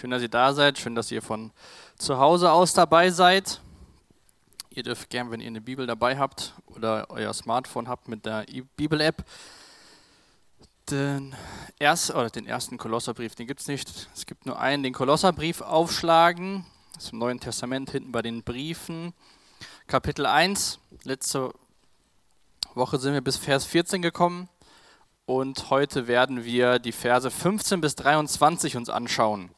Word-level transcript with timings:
Schön, 0.00 0.12
dass 0.12 0.22
ihr 0.22 0.30
da 0.30 0.54
seid. 0.54 0.78
Schön, 0.78 0.94
dass 0.94 1.10
ihr 1.10 1.20
von 1.20 1.52
zu 1.98 2.18
Hause 2.18 2.50
aus 2.52 2.72
dabei 2.72 3.10
seid. 3.10 3.60
Ihr 4.70 4.82
dürft 4.82 5.10
gern, 5.10 5.30
wenn 5.30 5.42
ihr 5.42 5.48
eine 5.48 5.60
Bibel 5.60 5.86
dabei 5.86 6.16
habt 6.16 6.54
oder 6.68 7.04
euer 7.10 7.34
Smartphone 7.34 7.86
habt 7.86 8.08
mit 8.08 8.24
der 8.24 8.46
Bibel-App, 8.76 9.22
den, 10.90 11.36
erst, 11.78 12.14
den 12.34 12.46
ersten 12.46 12.78
Kolosserbrief, 12.78 13.34
den 13.34 13.46
gibt 13.46 13.60
es 13.60 13.68
nicht. 13.68 14.08
Es 14.14 14.24
gibt 14.24 14.46
nur 14.46 14.58
einen, 14.58 14.82
den 14.82 14.94
Kolosserbrief 14.94 15.60
aufschlagen. 15.60 16.64
Das 16.94 17.04
ist 17.04 17.12
im 17.12 17.18
Neuen 17.18 17.38
Testament 17.38 17.90
hinten 17.90 18.10
bei 18.10 18.22
den 18.22 18.42
Briefen. 18.42 19.12
Kapitel 19.86 20.24
1. 20.24 20.78
Letzte 21.04 21.52
Woche 22.72 22.98
sind 22.98 23.12
wir 23.12 23.20
bis 23.20 23.36
Vers 23.36 23.66
14 23.66 24.00
gekommen. 24.00 24.48
Und 25.26 25.68
heute 25.68 26.06
werden 26.06 26.46
wir 26.46 26.78
die 26.78 26.92
Verse 26.92 27.30
15 27.30 27.82
bis 27.82 27.96
23 27.96 28.78
uns 28.78 28.88
anschauen. 28.88 29.50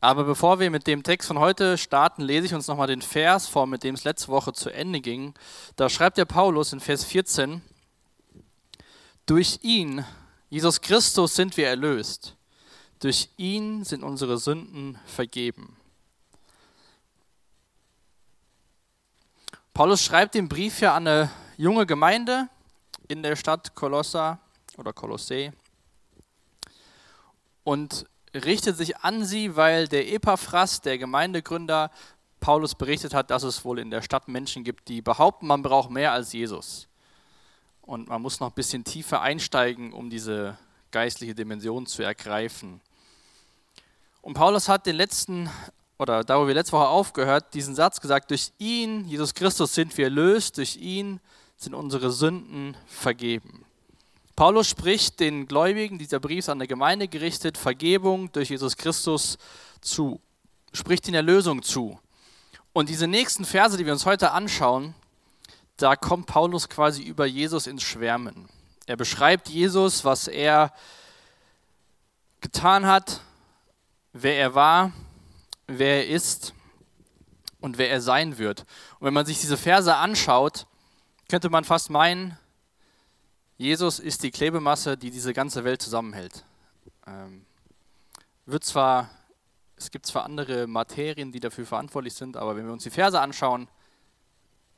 Aber 0.00 0.24
bevor 0.24 0.60
wir 0.60 0.70
mit 0.70 0.86
dem 0.86 1.02
Text 1.02 1.26
von 1.26 1.38
heute 1.38 1.78
starten, 1.78 2.22
lese 2.22 2.46
ich 2.46 2.54
uns 2.54 2.68
nochmal 2.68 2.86
den 2.86 3.02
Vers 3.02 3.48
vor, 3.48 3.66
mit 3.66 3.82
dem 3.82 3.94
es 3.94 4.04
letzte 4.04 4.28
Woche 4.28 4.52
zu 4.52 4.70
Ende 4.70 5.00
ging. 5.00 5.34
Da 5.76 5.88
schreibt 5.88 6.18
der 6.18 6.26
Paulus 6.26 6.72
in 6.72 6.80
Vers 6.80 7.04
14, 7.04 7.62
durch 9.24 9.58
ihn, 9.62 10.04
Jesus 10.50 10.80
Christus, 10.80 11.34
sind 11.34 11.56
wir 11.56 11.66
erlöst. 11.66 12.36
Durch 13.00 13.28
ihn 13.36 13.84
sind 13.84 14.04
unsere 14.04 14.38
Sünden 14.38 14.98
vergeben. 15.06 15.76
Paulus 19.74 20.02
schreibt 20.02 20.34
den 20.34 20.48
Brief 20.48 20.80
ja 20.80 20.94
an 20.94 21.06
eine 21.06 21.30
junge 21.56 21.84
Gemeinde 21.84 22.48
in 23.08 23.22
der 23.22 23.36
Stadt 23.36 23.74
Kolossa 23.74 24.38
oder 24.78 24.92
Kolossee. 24.92 25.52
Und 27.64 28.06
richtet 28.36 28.76
sich 28.76 28.98
an 28.98 29.24
sie, 29.24 29.56
weil 29.56 29.88
der 29.88 30.12
Epaphras, 30.12 30.80
der 30.80 30.98
Gemeindegründer, 30.98 31.90
Paulus 32.40 32.74
berichtet 32.74 33.14
hat, 33.14 33.30
dass 33.30 33.42
es 33.42 33.64
wohl 33.64 33.78
in 33.78 33.90
der 33.90 34.02
Stadt 34.02 34.28
Menschen 34.28 34.62
gibt, 34.62 34.88
die 34.88 35.02
behaupten, 35.02 35.46
man 35.46 35.62
braucht 35.62 35.90
mehr 35.90 36.12
als 36.12 36.32
Jesus. 36.32 36.88
Und 37.82 38.08
man 38.08 38.22
muss 38.22 38.40
noch 38.40 38.48
ein 38.48 38.54
bisschen 38.54 38.84
tiefer 38.84 39.20
einsteigen, 39.20 39.92
um 39.92 40.10
diese 40.10 40.56
geistliche 40.90 41.34
Dimension 41.34 41.86
zu 41.86 42.02
ergreifen. 42.02 42.80
Und 44.22 44.34
Paulus 44.34 44.68
hat 44.68 44.86
den 44.86 44.96
letzten, 44.96 45.50
oder 45.98 46.24
da 46.24 46.40
wo 46.40 46.46
wir 46.46 46.54
letzte 46.54 46.72
Woche 46.72 46.88
aufgehört, 46.88 47.54
diesen 47.54 47.74
Satz 47.74 48.00
gesagt, 48.00 48.30
durch 48.30 48.52
ihn, 48.58 49.04
Jesus 49.06 49.34
Christus, 49.34 49.74
sind 49.74 49.96
wir 49.98 50.06
erlöst, 50.06 50.58
durch 50.58 50.76
ihn 50.76 51.20
sind 51.56 51.74
unsere 51.74 52.10
Sünden 52.10 52.76
vergeben. 52.86 53.65
Paulus 54.36 54.68
spricht 54.68 55.18
den 55.20 55.48
Gläubigen, 55.48 55.98
dieser 55.98 56.20
Brief 56.20 56.40
ist 56.40 56.50
an 56.50 56.58
der 56.58 56.68
Gemeinde 56.68 57.08
gerichtet, 57.08 57.56
Vergebung 57.56 58.30
durch 58.32 58.50
Jesus 58.50 58.76
Christus 58.76 59.38
zu, 59.80 60.20
spricht 60.74 61.08
ihnen 61.08 61.14
Erlösung 61.14 61.62
zu. 61.62 61.98
Und 62.74 62.90
diese 62.90 63.06
nächsten 63.06 63.46
Verse, 63.46 63.78
die 63.78 63.86
wir 63.86 63.94
uns 63.94 64.04
heute 64.04 64.32
anschauen, 64.32 64.94
da 65.78 65.96
kommt 65.96 66.26
Paulus 66.26 66.68
quasi 66.68 67.02
über 67.02 67.24
Jesus 67.24 67.66
ins 67.66 67.82
Schwärmen. 67.82 68.50
Er 68.84 68.96
beschreibt 68.96 69.48
Jesus, 69.48 70.04
was 70.04 70.28
er 70.28 70.70
getan 72.42 72.84
hat, 72.84 73.22
wer 74.12 74.36
er 74.36 74.54
war, 74.54 74.92
wer 75.66 76.04
er 76.04 76.08
ist 76.08 76.52
und 77.62 77.78
wer 77.78 77.88
er 77.88 78.02
sein 78.02 78.36
wird. 78.36 78.66
Und 78.98 79.06
wenn 79.06 79.14
man 79.14 79.24
sich 79.24 79.40
diese 79.40 79.56
Verse 79.56 79.94
anschaut, 79.94 80.66
könnte 81.30 81.48
man 81.48 81.64
fast 81.64 81.88
meinen, 81.88 82.38
Jesus 83.58 83.98
ist 83.98 84.22
die 84.22 84.30
Klebemasse, 84.30 84.98
die 84.98 85.10
diese 85.10 85.32
ganze 85.32 85.64
Welt 85.64 85.80
zusammenhält. 85.80 86.44
Ähm, 87.06 87.46
wird 88.44 88.64
zwar, 88.64 89.08
es 89.76 89.90
gibt 89.90 90.04
zwar 90.04 90.24
andere 90.24 90.66
Materien, 90.66 91.32
die 91.32 91.40
dafür 91.40 91.64
verantwortlich 91.64 92.12
sind, 92.12 92.36
aber 92.36 92.56
wenn 92.56 92.66
wir 92.66 92.72
uns 92.72 92.82
die 92.82 92.90
Verse 92.90 93.18
anschauen, 93.18 93.68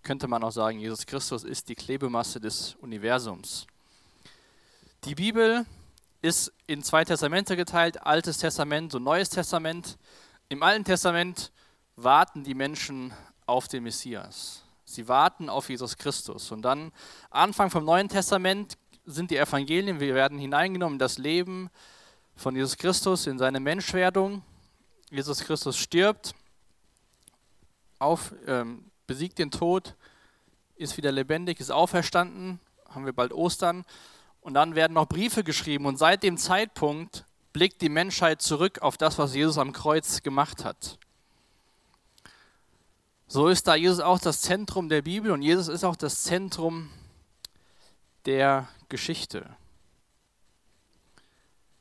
könnte 0.05 0.29
man 0.29 0.45
auch 0.45 0.53
sagen, 0.53 0.79
Jesus 0.79 1.07
Christus 1.07 1.43
ist 1.43 1.69
die 1.69 1.75
Klebemasse 1.75 2.41
des 2.41 2.77
Universums. 2.77 3.67
Die 5.05 5.17
Bibel 5.17 5.67
ist 6.23 6.53
in 6.67 6.83
zwei 6.83 7.05
Testamente 7.05 7.57
geteilt, 7.57 8.07
Altes 8.07 8.39
Testament 8.39 8.95
und 8.95 9.03
Neues 9.03 9.29
Testament. 9.29 9.99
Im 10.49 10.63
Alten 10.63 10.85
Testament 10.85 11.53
warten 11.97 12.45
die 12.45 12.55
Menschen 12.55 13.13
auf 13.45 13.67
den 13.67 13.83
Messias. 13.83 14.63
Sie 14.89 15.07
warten 15.07 15.51
auf 15.51 15.69
Jesus 15.69 15.99
Christus. 15.99 16.51
Und 16.51 16.63
dann, 16.63 16.93
Anfang 17.31 17.71
vom 17.71 17.85
Neuen 17.85 18.09
Testament, 18.09 18.79
sind 19.05 19.31
die 19.31 19.37
Evangelien, 19.37 20.01
wir 20.01 20.15
werden 20.15 20.39
hineingenommen 20.39 20.95
in 20.95 20.99
das 20.99 21.19
Leben 21.19 21.69
von 22.37 22.57
Jesus 22.57 22.79
Christus, 22.79 23.27
in 23.27 23.39
seine 23.39 23.61
Menschwerdung. 23.61 24.43
Jesus 25.11 25.41
Christus 25.41 25.77
stirbt, 25.77 26.35
auf, 27.99 28.33
ähm, 28.47 28.91
besiegt 29.07 29.39
den 29.39 29.51
Tod, 29.51 29.95
ist 30.77 30.97
wieder 30.97 31.13
lebendig, 31.13 31.61
ist 31.61 31.71
auferstanden, 31.71 32.59
haben 32.89 33.05
wir 33.05 33.13
bald 33.13 33.35
Ostern. 33.35 33.85
Und 34.41 34.55
dann 34.55 34.75
werden 34.75 34.95
noch 34.95 35.07
Briefe 35.07 35.45
geschrieben. 35.45 35.85
Und 35.85 35.99
seit 35.99 36.23
dem 36.23 36.39
Zeitpunkt 36.39 37.27
blickt 37.53 37.83
die 37.83 37.91
Menschheit 37.91 38.41
zurück 38.41 38.81
auf 38.81 38.97
das, 38.97 39.19
was 39.19 39.35
Jesus 39.35 39.59
am 39.59 39.73
Kreuz 39.73 40.23
gemacht 40.23 40.65
hat. 40.65 40.99
So 43.31 43.49
ist 43.49 43.67
da 43.67 43.75
Jesus 43.75 44.01
auch 44.01 44.19
das 44.19 44.41
Zentrum 44.41 44.89
der 44.89 45.03
Bibel 45.03 45.33
und 45.33 45.43
Jesus 45.43 45.69
ist 45.69 45.85
auch 45.85 45.97
das 45.97 46.23
Zentrum 46.23 46.91
der 48.25 48.69
Geschichte. 48.89 49.55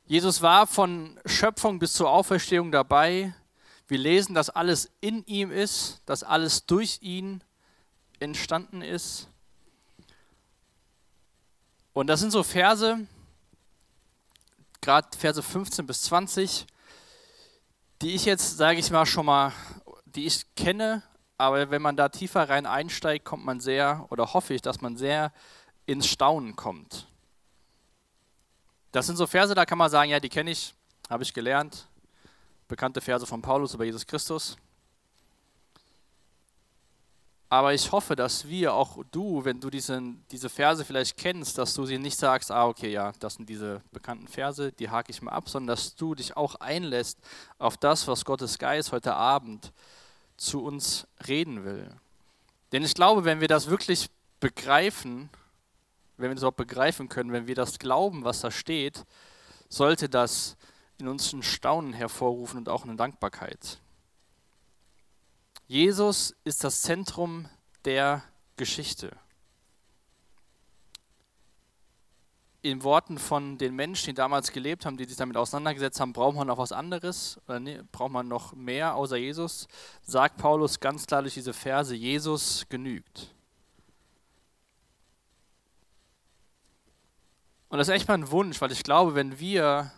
Jesus 0.04 0.42
war 0.42 0.66
von 0.66 1.18
Schöpfung 1.24 1.78
bis 1.78 1.94
zur 1.94 2.10
Auferstehung 2.10 2.70
dabei. 2.70 3.34
Wir 3.86 3.96
lesen, 3.96 4.34
dass 4.34 4.50
alles 4.50 4.90
in 5.00 5.24
ihm 5.24 5.50
ist, 5.50 6.02
dass 6.04 6.22
alles 6.22 6.66
durch 6.66 6.98
ihn 7.00 7.42
entstanden 8.20 8.82
ist. 8.82 9.28
Und 11.94 12.08
das 12.08 12.20
sind 12.20 12.30
so 12.30 12.42
Verse, 12.42 13.06
gerade 14.82 15.16
Verse 15.16 15.42
15 15.42 15.86
bis 15.86 16.02
20, 16.02 16.66
die 18.02 18.14
ich 18.14 18.26
jetzt, 18.26 18.58
sage 18.58 18.78
ich 18.78 18.90
mal, 18.90 19.06
schon 19.06 19.24
mal, 19.24 19.54
die 20.04 20.26
ich 20.26 20.54
kenne, 20.54 21.02
aber 21.38 21.70
wenn 21.70 21.80
man 21.80 21.96
da 21.96 22.08
tiefer 22.08 22.48
rein 22.48 22.66
einsteigt, 22.66 23.24
kommt 23.24 23.44
man 23.44 23.60
sehr, 23.60 24.06
oder 24.10 24.34
hoffe 24.34 24.54
ich, 24.54 24.60
dass 24.60 24.80
man 24.80 24.96
sehr 24.96 25.32
ins 25.86 26.08
Staunen 26.08 26.56
kommt. 26.56 27.06
Das 28.90 29.06
sind 29.06 29.16
so 29.16 29.26
Verse, 29.26 29.54
da 29.54 29.64
kann 29.64 29.78
man 29.78 29.90
sagen, 29.90 30.10
ja, 30.10 30.18
die 30.18 30.28
kenne 30.28 30.50
ich, 30.50 30.74
habe 31.08 31.22
ich 31.22 31.32
gelernt. 31.32 31.86
Bekannte 32.66 33.00
Verse 33.00 33.24
von 33.24 33.40
Paulus 33.40 33.72
über 33.72 33.84
Jesus 33.84 34.04
Christus. 34.04 34.56
Aber 37.50 37.72
ich 37.72 37.90
hoffe, 37.92 38.14
dass 38.14 38.46
wir, 38.46 38.74
auch 38.74 38.98
du, 39.10 39.44
wenn 39.44 39.60
du 39.60 39.70
diesen, 39.70 40.22
diese 40.30 40.50
Verse 40.50 40.84
vielleicht 40.84 41.16
kennst, 41.16 41.56
dass 41.56 41.72
du 41.72 41.86
sie 41.86 41.98
nicht 41.98 42.18
sagst, 42.18 42.50
ah, 42.50 42.66
okay, 42.66 42.90
ja, 42.90 43.12
das 43.20 43.34
sind 43.34 43.48
diese 43.48 43.80
bekannten 43.92 44.28
Verse, 44.28 44.72
die 44.72 44.90
hake 44.90 45.10
ich 45.10 45.22
mal 45.22 45.32
ab, 45.32 45.48
sondern 45.48 45.74
dass 45.74 45.94
du 45.94 46.14
dich 46.14 46.36
auch 46.36 46.56
einlässt 46.56 47.18
auf 47.58 47.78
das, 47.78 48.06
was 48.06 48.26
Gottes 48.26 48.58
Geist 48.58 48.92
heute 48.92 49.14
Abend 49.14 49.72
zu 50.38 50.64
uns 50.64 51.06
reden 51.26 51.64
will. 51.64 51.90
Denn 52.72 52.82
ich 52.82 52.94
glaube, 52.94 53.24
wenn 53.24 53.40
wir 53.40 53.48
das 53.48 53.68
wirklich 53.68 54.08
begreifen, 54.40 55.28
wenn 56.16 56.30
wir 56.30 56.34
das 56.34 56.44
auch 56.44 56.52
begreifen 56.52 57.08
können, 57.08 57.32
wenn 57.32 57.46
wir 57.46 57.54
das 57.54 57.78
glauben, 57.78 58.24
was 58.24 58.40
da 58.40 58.50
steht, 58.50 59.04
sollte 59.68 60.08
das 60.08 60.56
in 60.98 61.08
uns 61.08 61.32
ein 61.32 61.42
Staunen 61.42 61.92
hervorrufen 61.92 62.58
und 62.58 62.68
auch 62.68 62.84
eine 62.84 62.96
Dankbarkeit. 62.96 63.78
Jesus 65.66 66.34
ist 66.44 66.64
das 66.64 66.82
Zentrum 66.82 67.48
der 67.84 68.22
Geschichte. 68.56 69.16
In 72.60 72.82
Worten 72.82 73.18
von 73.18 73.56
den 73.56 73.74
Menschen, 73.76 74.06
die 74.06 74.14
damals 74.14 74.50
gelebt 74.50 74.84
haben, 74.84 74.96
die 74.96 75.04
sich 75.04 75.16
damit 75.16 75.36
auseinandergesetzt 75.36 76.00
haben, 76.00 76.12
braucht 76.12 76.36
man 76.36 76.48
noch 76.48 76.58
was 76.58 76.72
anderes 76.72 77.40
oder 77.46 77.60
nee, 77.60 77.80
braucht 77.92 78.10
man 78.10 78.26
noch 78.26 78.52
mehr 78.54 78.96
außer 78.96 79.16
Jesus, 79.16 79.68
sagt 80.02 80.38
Paulus 80.38 80.80
ganz 80.80 81.06
klar 81.06 81.22
durch 81.22 81.34
diese 81.34 81.52
Verse, 81.52 81.94
Jesus 81.94 82.66
genügt. 82.68 83.32
Und 87.68 87.78
das 87.78 87.88
ist 87.88 87.94
echt 87.94 88.08
mal 88.08 88.14
ein 88.14 88.30
Wunsch, 88.30 88.60
weil 88.60 88.72
ich 88.72 88.82
glaube, 88.82 89.14
wenn 89.14 89.38
wir, 89.38 89.92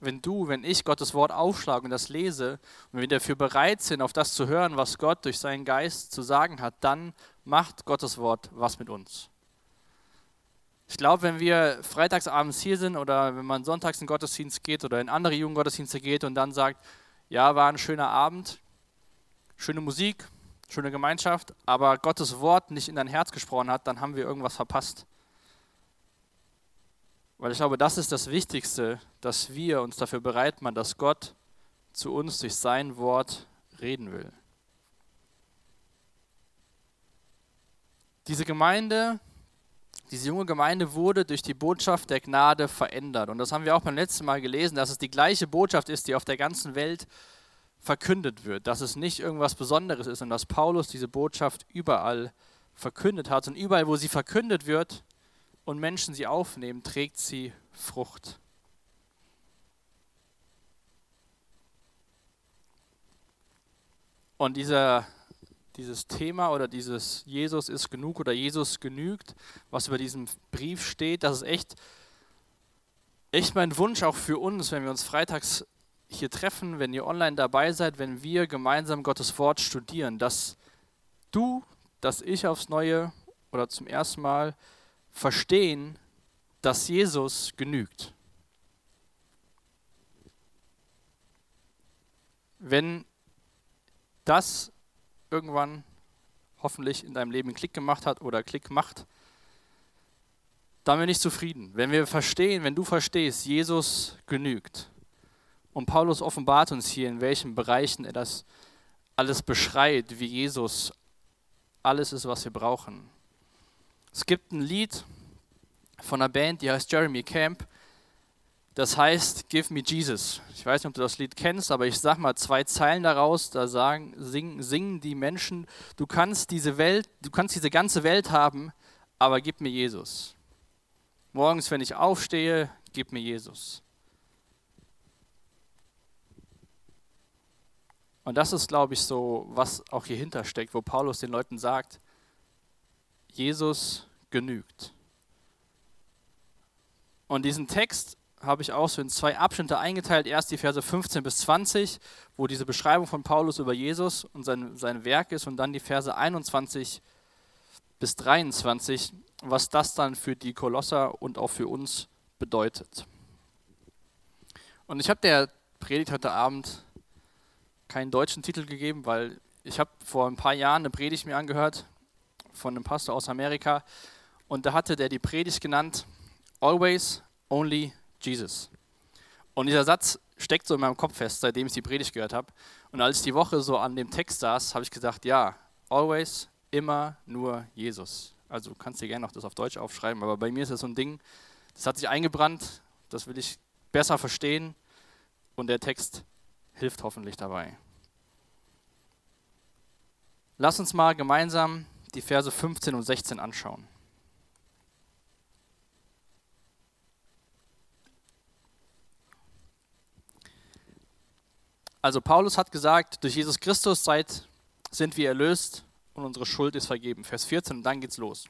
wenn 0.00 0.22
du, 0.22 0.48
wenn 0.48 0.64
ich 0.64 0.84
Gottes 0.84 1.12
Wort 1.12 1.32
aufschlage 1.32 1.84
und 1.84 1.90
das 1.90 2.08
lese 2.08 2.60
und 2.92 3.00
wir 3.00 3.08
dafür 3.08 3.34
bereit 3.34 3.82
sind, 3.82 4.00
auf 4.00 4.12
das 4.12 4.32
zu 4.32 4.46
hören, 4.46 4.76
was 4.76 4.96
Gott 4.96 5.24
durch 5.24 5.38
seinen 5.38 5.64
Geist 5.64 6.12
zu 6.12 6.22
sagen 6.22 6.60
hat, 6.60 6.74
dann 6.80 7.12
macht 7.44 7.84
Gottes 7.84 8.16
Wort 8.16 8.48
was 8.52 8.78
mit 8.78 8.88
uns. 8.88 9.28
Ich 10.88 10.96
glaube, 10.96 11.22
wenn 11.22 11.40
wir 11.40 11.80
freitagsabends 11.82 12.60
hier 12.60 12.78
sind 12.78 12.96
oder 12.96 13.36
wenn 13.36 13.44
man 13.44 13.64
sonntags 13.64 14.00
in 14.00 14.06
Gottesdienst 14.06 14.62
geht 14.62 14.84
oder 14.84 15.00
in 15.00 15.08
andere 15.08 15.34
Jugendgottesdienste 15.34 16.00
geht 16.00 16.22
und 16.22 16.34
dann 16.34 16.52
sagt, 16.52 16.84
ja, 17.28 17.54
war 17.56 17.68
ein 17.68 17.78
schöner 17.78 18.08
Abend, 18.08 18.60
schöne 19.56 19.80
Musik, 19.80 20.28
schöne 20.68 20.92
Gemeinschaft, 20.92 21.54
aber 21.64 21.98
Gottes 21.98 22.38
Wort 22.38 22.70
nicht 22.70 22.88
in 22.88 22.94
dein 22.94 23.08
Herz 23.08 23.32
gesprochen 23.32 23.70
hat, 23.70 23.86
dann 23.86 24.00
haben 24.00 24.14
wir 24.14 24.24
irgendwas 24.24 24.54
verpasst. 24.54 25.06
Weil 27.38 27.52
ich 27.52 27.58
glaube, 27.58 27.76
das 27.76 27.98
ist 27.98 28.12
das 28.12 28.30
Wichtigste, 28.30 29.00
dass 29.20 29.52
wir 29.52 29.82
uns 29.82 29.96
dafür 29.96 30.20
bereit 30.20 30.62
machen, 30.62 30.74
dass 30.74 30.96
Gott 30.96 31.34
zu 31.92 32.14
uns 32.14 32.38
durch 32.38 32.54
sein 32.54 32.96
Wort 32.96 33.46
reden 33.80 34.12
will. 34.12 34.32
Diese 38.26 38.44
Gemeinde, 38.44 39.20
diese 40.10 40.28
junge 40.28 40.46
Gemeinde 40.46 40.94
wurde 40.94 41.24
durch 41.24 41.42
die 41.42 41.54
Botschaft 41.54 42.10
der 42.10 42.20
Gnade 42.20 42.68
verändert. 42.68 43.28
Und 43.28 43.38
das 43.38 43.52
haben 43.52 43.64
wir 43.64 43.76
auch 43.76 43.82
beim 43.82 43.96
letzten 43.96 44.24
Mal 44.24 44.40
gelesen, 44.40 44.76
dass 44.76 44.90
es 44.90 44.98
die 44.98 45.10
gleiche 45.10 45.46
Botschaft 45.46 45.88
ist, 45.88 46.08
die 46.08 46.14
auf 46.14 46.24
der 46.24 46.36
ganzen 46.36 46.74
Welt 46.74 47.06
verkündet 47.80 48.44
wird. 48.44 48.66
Dass 48.66 48.80
es 48.80 48.96
nicht 48.96 49.20
irgendwas 49.20 49.54
Besonderes 49.54 50.06
ist 50.06 50.22
und 50.22 50.30
dass 50.30 50.46
Paulus 50.46 50.88
diese 50.88 51.08
Botschaft 51.08 51.66
überall 51.72 52.32
verkündet 52.74 53.30
hat. 53.30 53.48
Und 53.48 53.56
überall, 53.56 53.86
wo 53.86 53.96
sie 53.96 54.08
verkündet 54.08 54.66
wird 54.66 55.02
und 55.64 55.78
Menschen 55.78 56.14
sie 56.14 56.26
aufnehmen, 56.26 56.82
trägt 56.82 57.18
sie 57.18 57.52
Frucht. 57.72 58.38
Und 64.38 64.56
dieser 64.56 65.06
dieses 65.76 66.06
Thema 66.06 66.50
oder 66.50 66.68
dieses 66.68 67.22
Jesus 67.26 67.68
ist 67.68 67.90
genug 67.90 68.20
oder 68.20 68.32
Jesus 68.32 68.80
genügt, 68.80 69.34
was 69.70 69.88
über 69.88 69.98
diesem 69.98 70.26
Brief 70.50 70.86
steht, 70.86 71.22
das 71.22 71.38
ist 71.38 71.42
echt, 71.42 71.74
echt 73.32 73.54
mein 73.54 73.76
Wunsch 73.76 74.02
auch 74.02 74.14
für 74.14 74.38
uns, 74.38 74.72
wenn 74.72 74.82
wir 74.82 74.90
uns 74.90 75.02
freitags 75.02 75.66
hier 76.08 76.30
treffen, 76.30 76.78
wenn 76.78 76.94
ihr 76.94 77.06
online 77.06 77.36
dabei 77.36 77.72
seid, 77.72 77.98
wenn 77.98 78.22
wir 78.22 78.46
gemeinsam 78.46 79.02
Gottes 79.02 79.38
Wort 79.38 79.60
studieren, 79.60 80.18
dass 80.18 80.56
du, 81.30 81.64
dass 82.00 82.22
ich 82.22 82.46
aufs 82.46 82.68
Neue 82.68 83.12
oder 83.52 83.68
zum 83.68 83.86
ersten 83.86 84.22
Mal 84.22 84.54
verstehen, 85.10 85.98
dass 86.62 86.88
Jesus 86.88 87.52
genügt. 87.56 88.12
Wenn 92.58 93.04
das 94.24 94.72
irgendwann 95.30 95.84
hoffentlich 96.62 97.04
in 97.04 97.14
deinem 97.14 97.30
Leben 97.30 97.54
Klick 97.54 97.74
gemacht 97.74 98.06
hat 98.06 98.20
oder 98.20 98.42
Klick 98.42 98.70
macht, 98.70 99.06
dann 100.84 100.98
bin 101.00 101.08
ich 101.08 101.18
zufrieden. 101.18 101.72
Wenn 101.74 101.90
wir 101.90 102.06
verstehen, 102.06 102.62
wenn 102.62 102.74
du 102.74 102.84
verstehst, 102.84 103.44
Jesus 103.44 104.16
genügt. 104.26 104.88
Und 105.72 105.86
Paulus 105.86 106.22
offenbart 106.22 106.72
uns 106.72 106.88
hier, 106.88 107.08
in 107.08 107.20
welchen 107.20 107.54
Bereichen 107.54 108.04
er 108.04 108.12
das 108.12 108.44
alles 109.16 109.42
beschreibt, 109.42 110.18
wie 110.20 110.26
Jesus 110.26 110.92
alles 111.82 112.12
ist, 112.12 112.26
was 112.26 112.44
wir 112.44 112.52
brauchen. 112.52 113.08
Es 114.12 114.24
gibt 114.24 114.52
ein 114.52 114.60
Lied 114.60 115.04
von 116.00 116.22
einer 116.22 116.28
Band, 116.28 116.62
die 116.62 116.70
heißt 116.70 116.90
Jeremy 116.90 117.22
Camp. 117.22 117.66
Das 118.76 118.98
heißt, 118.98 119.48
Give 119.48 119.72
me 119.72 119.80
Jesus. 119.82 120.42
Ich 120.54 120.66
weiß 120.66 120.82
nicht, 120.82 120.88
ob 120.88 120.94
du 120.94 121.00
das 121.00 121.16
Lied 121.16 121.34
kennst, 121.34 121.72
aber 121.72 121.86
ich 121.86 121.98
sag 121.98 122.18
mal 122.18 122.34
zwei 122.34 122.62
Zeilen 122.62 123.02
daraus. 123.02 123.48
Da 123.48 123.68
sagen, 123.68 124.12
singen, 124.18 124.62
singen 124.62 125.00
die 125.00 125.14
Menschen: 125.14 125.66
Du 125.96 126.06
kannst 126.06 126.50
diese 126.50 126.76
Welt, 126.76 127.08
du 127.22 127.30
kannst 127.30 127.56
diese 127.56 127.70
ganze 127.70 128.02
Welt 128.02 128.30
haben, 128.30 128.72
aber 129.18 129.40
gib 129.40 129.62
mir 129.62 129.70
Jesus. 129.70 130.36
Morgens, 131.32 131.70
wenn 131.70 131.80
ich 131.80 131.94
aufstehe, 131.94 132.70
gib 132.92 133.12
mir 133.12 133.20
Jesus. 133.20 133.82
Und 138.24 138.34
das 138.34 138.52
ist, 138.52 138.68
glaube 138.68 138.92
ich, 138.92 139.00
so, 139.00 139.46
was 139.48 139.82
auch 139.90 140.04
hier 140.04 140.18
hintersteckt, 140.18 140.74
wo 140.74 140.82
Paulus 140.82 141.20
den 141.20 141.30
Leuten 141.30 141.56
sagt: 141.56 141.98
Jesus 143.32 144.06
genügt. 144.28 144.92
Und 147.26 147.46
diesen 147.46 147.66
Text 147.68 148.18
habe 148.46 148.62
ich 148.62 148.72
auch 148.72 148.88
so 148.88 149.02
in 149.02 149.08
zwei 149.08 149.36
Abschnitte 149.38 149.78
eingeteilt. 149.78 150.26
Erst 150.26 150.50
die 150.50 150.56
Verse 150.56 150.80
15 150.80 151.22
bis 151.22 151.38
20, 151.38 151.98
wo 152.36 152.46
diese 152.46 152.64
Beschreibung 152.64 153.06
von 153.06 153.22
Paulus 153.22 153.58
über 153.58 153.72
Jesus 153.72 154.24
und 154.24 154.44
sein, 154.44 154.76
sein 154.76 155.04
Werk 155.04 155.32
ist, 155.32 155.46
und 155.46 155.56
dann 155.56 155.72
die 155.72 155.80
Verse 155.80 156.14
21 156.14 157.02
bis 157.98 158.16
23, 158.16 159.12
was 159.42 159.68
das 159.68 159.94
dann 159.94 160.14
für 160.14 160.36
die 160.36 160.54
Kolosser 160.54 161.20
und 161.20 161.38
auch 161.38 161.48
für 161.48 161.68
uns 161.68 162.08
bedeutet. 162.38 163.06
Und 164.86 165.00
ich 165.00 165.10
habe 165.10 165.20
der 165.20 165.48
Predigt 165.80 166.12
heute 166.12 166.30
Abend 166.30 166.84
keinen 167.88 168.10
deutschen 168.10 168.42
Titel 168.42 168.64
gegeben, 168.66 169.06
weil 169.06 169.40
ich 169.64 169.80
habe 169.80 169.90
vor 170.04 170.28
ein 170.28 170.36
paar 170.36 170.54
Jahren 170.54 170.82
eine 170.82 170.90
Predigt 170.90 171.26
mir 171.26 171.36
angehört 171.36 171.86
von 172.52 172.74
einem 172.74 172.84
Pastor 172.84 173.14
aus 173.14 173.28
Amerika 173.28 173.84
und 174.48 174.64
da 174.64 174.72
hatte 174.72 174.96
der 174.96 175.08
die 175.08 175.18
Predigt 175.18 175.60
genannt 175.60 176.06
Always, 176.60 177.22
Only, 177.48 177.92
Jesus. 178.26 178.70
Und 179.54 179.66
dieser 179.66 179.84
Satz 179.84 180.18
steckt 180.36 180.66
so 180.66 180.74
in 180.74 180.80
meinem 180.80 180.96
Kopf 180.96 181.16
fest, 181.16 181.40
seitdem 181.40 181.66
ich 181.66 181.72
die 181.72 181.82
Predigt 181.82 182.12
gehört 182.12 182.32
habe. 182.32 182.48
Und 182.92 183.00
als 183.00 183.18
ich 183.18 183.22
die 183.24 183.34
Woche 183.34 183.60
so 183.62 183.78
an 183.78 183.96
dem 183.96 184.10
Text 184.10 184.40
saß, 184.40 184.74
habe 184.74 184.82
ich 184.82 184.90
gesagt, 184.90 185.24
ja, 185.24 185.56
always, 185.88 186.48
immer 186.70 187.16
nur 187.24 187.66
Jesus. 187.74 188.34
Also 188.48 188.70
du 188.70 188.76
kannst 188.76 189.00
dir 189.00 189.08
gerne 189.08 189.24
noch 189.24 189.32
das 189.32 189.44
auf 189.44 189.54
Deutsch 189.54 189.76
aufschreiben, 189.76 190.22
aber 190.22 190.36
bei 190.36 190.50
mir 190.50 190.62
ist 190.62 190.70
das 190.70 190.80
so 190.80 190.86
ein 190.86 190.94
Ding, 190.94 191.18
das 191.74 191.86
hat 191.86 191.96
sich 191.96 192.08
eingebrannt, 192.08 192.82
das 193.08 193.26
will 193.26 193.38
ich 193.38 193.58
besser 193.92 194.18
verstehen 194.18 194.74
und 195.56 195.68
der 195.68 195.80
Text 195.80 196.24
hilft 196.74 197.02
hoffentlich 197.02 197.36
dabei. 197.36 197.76
Lass 200.58 200.78
uns 200.80 200.94
mal 200.94 201.14
gemeinsam 201.14 201.86
die 202.14 202.22
Verse 202.22 202.50
15 202.50 202.94
und 202.94 203.02
16 203.02 203.40
anschauen. 203.40 203.86
Also 212.06 212.20
Paulus 212.20 212.56
hat 212.56 212.70
gesagt, 212.70 213.24
durch 213.24 213.34
Jesus 213.34 213.58
Christus 213.58 214.04
seid, 214.04 214.46
sind 214.92 215.16
wir 215.16 215.26
erlöst 215.26 215.82
und 216.14 216.24
unsere 216.24 216.46
Schuld 216.46 216.76
ist 216.76 216.86
vergeben. 216.86 217.24
Vers 217.24 217.44
14 217.44 217.78
und 217.78 217.82
dann 217.82 218.00
geht's 218.00 218.16
los. 218.16 218.44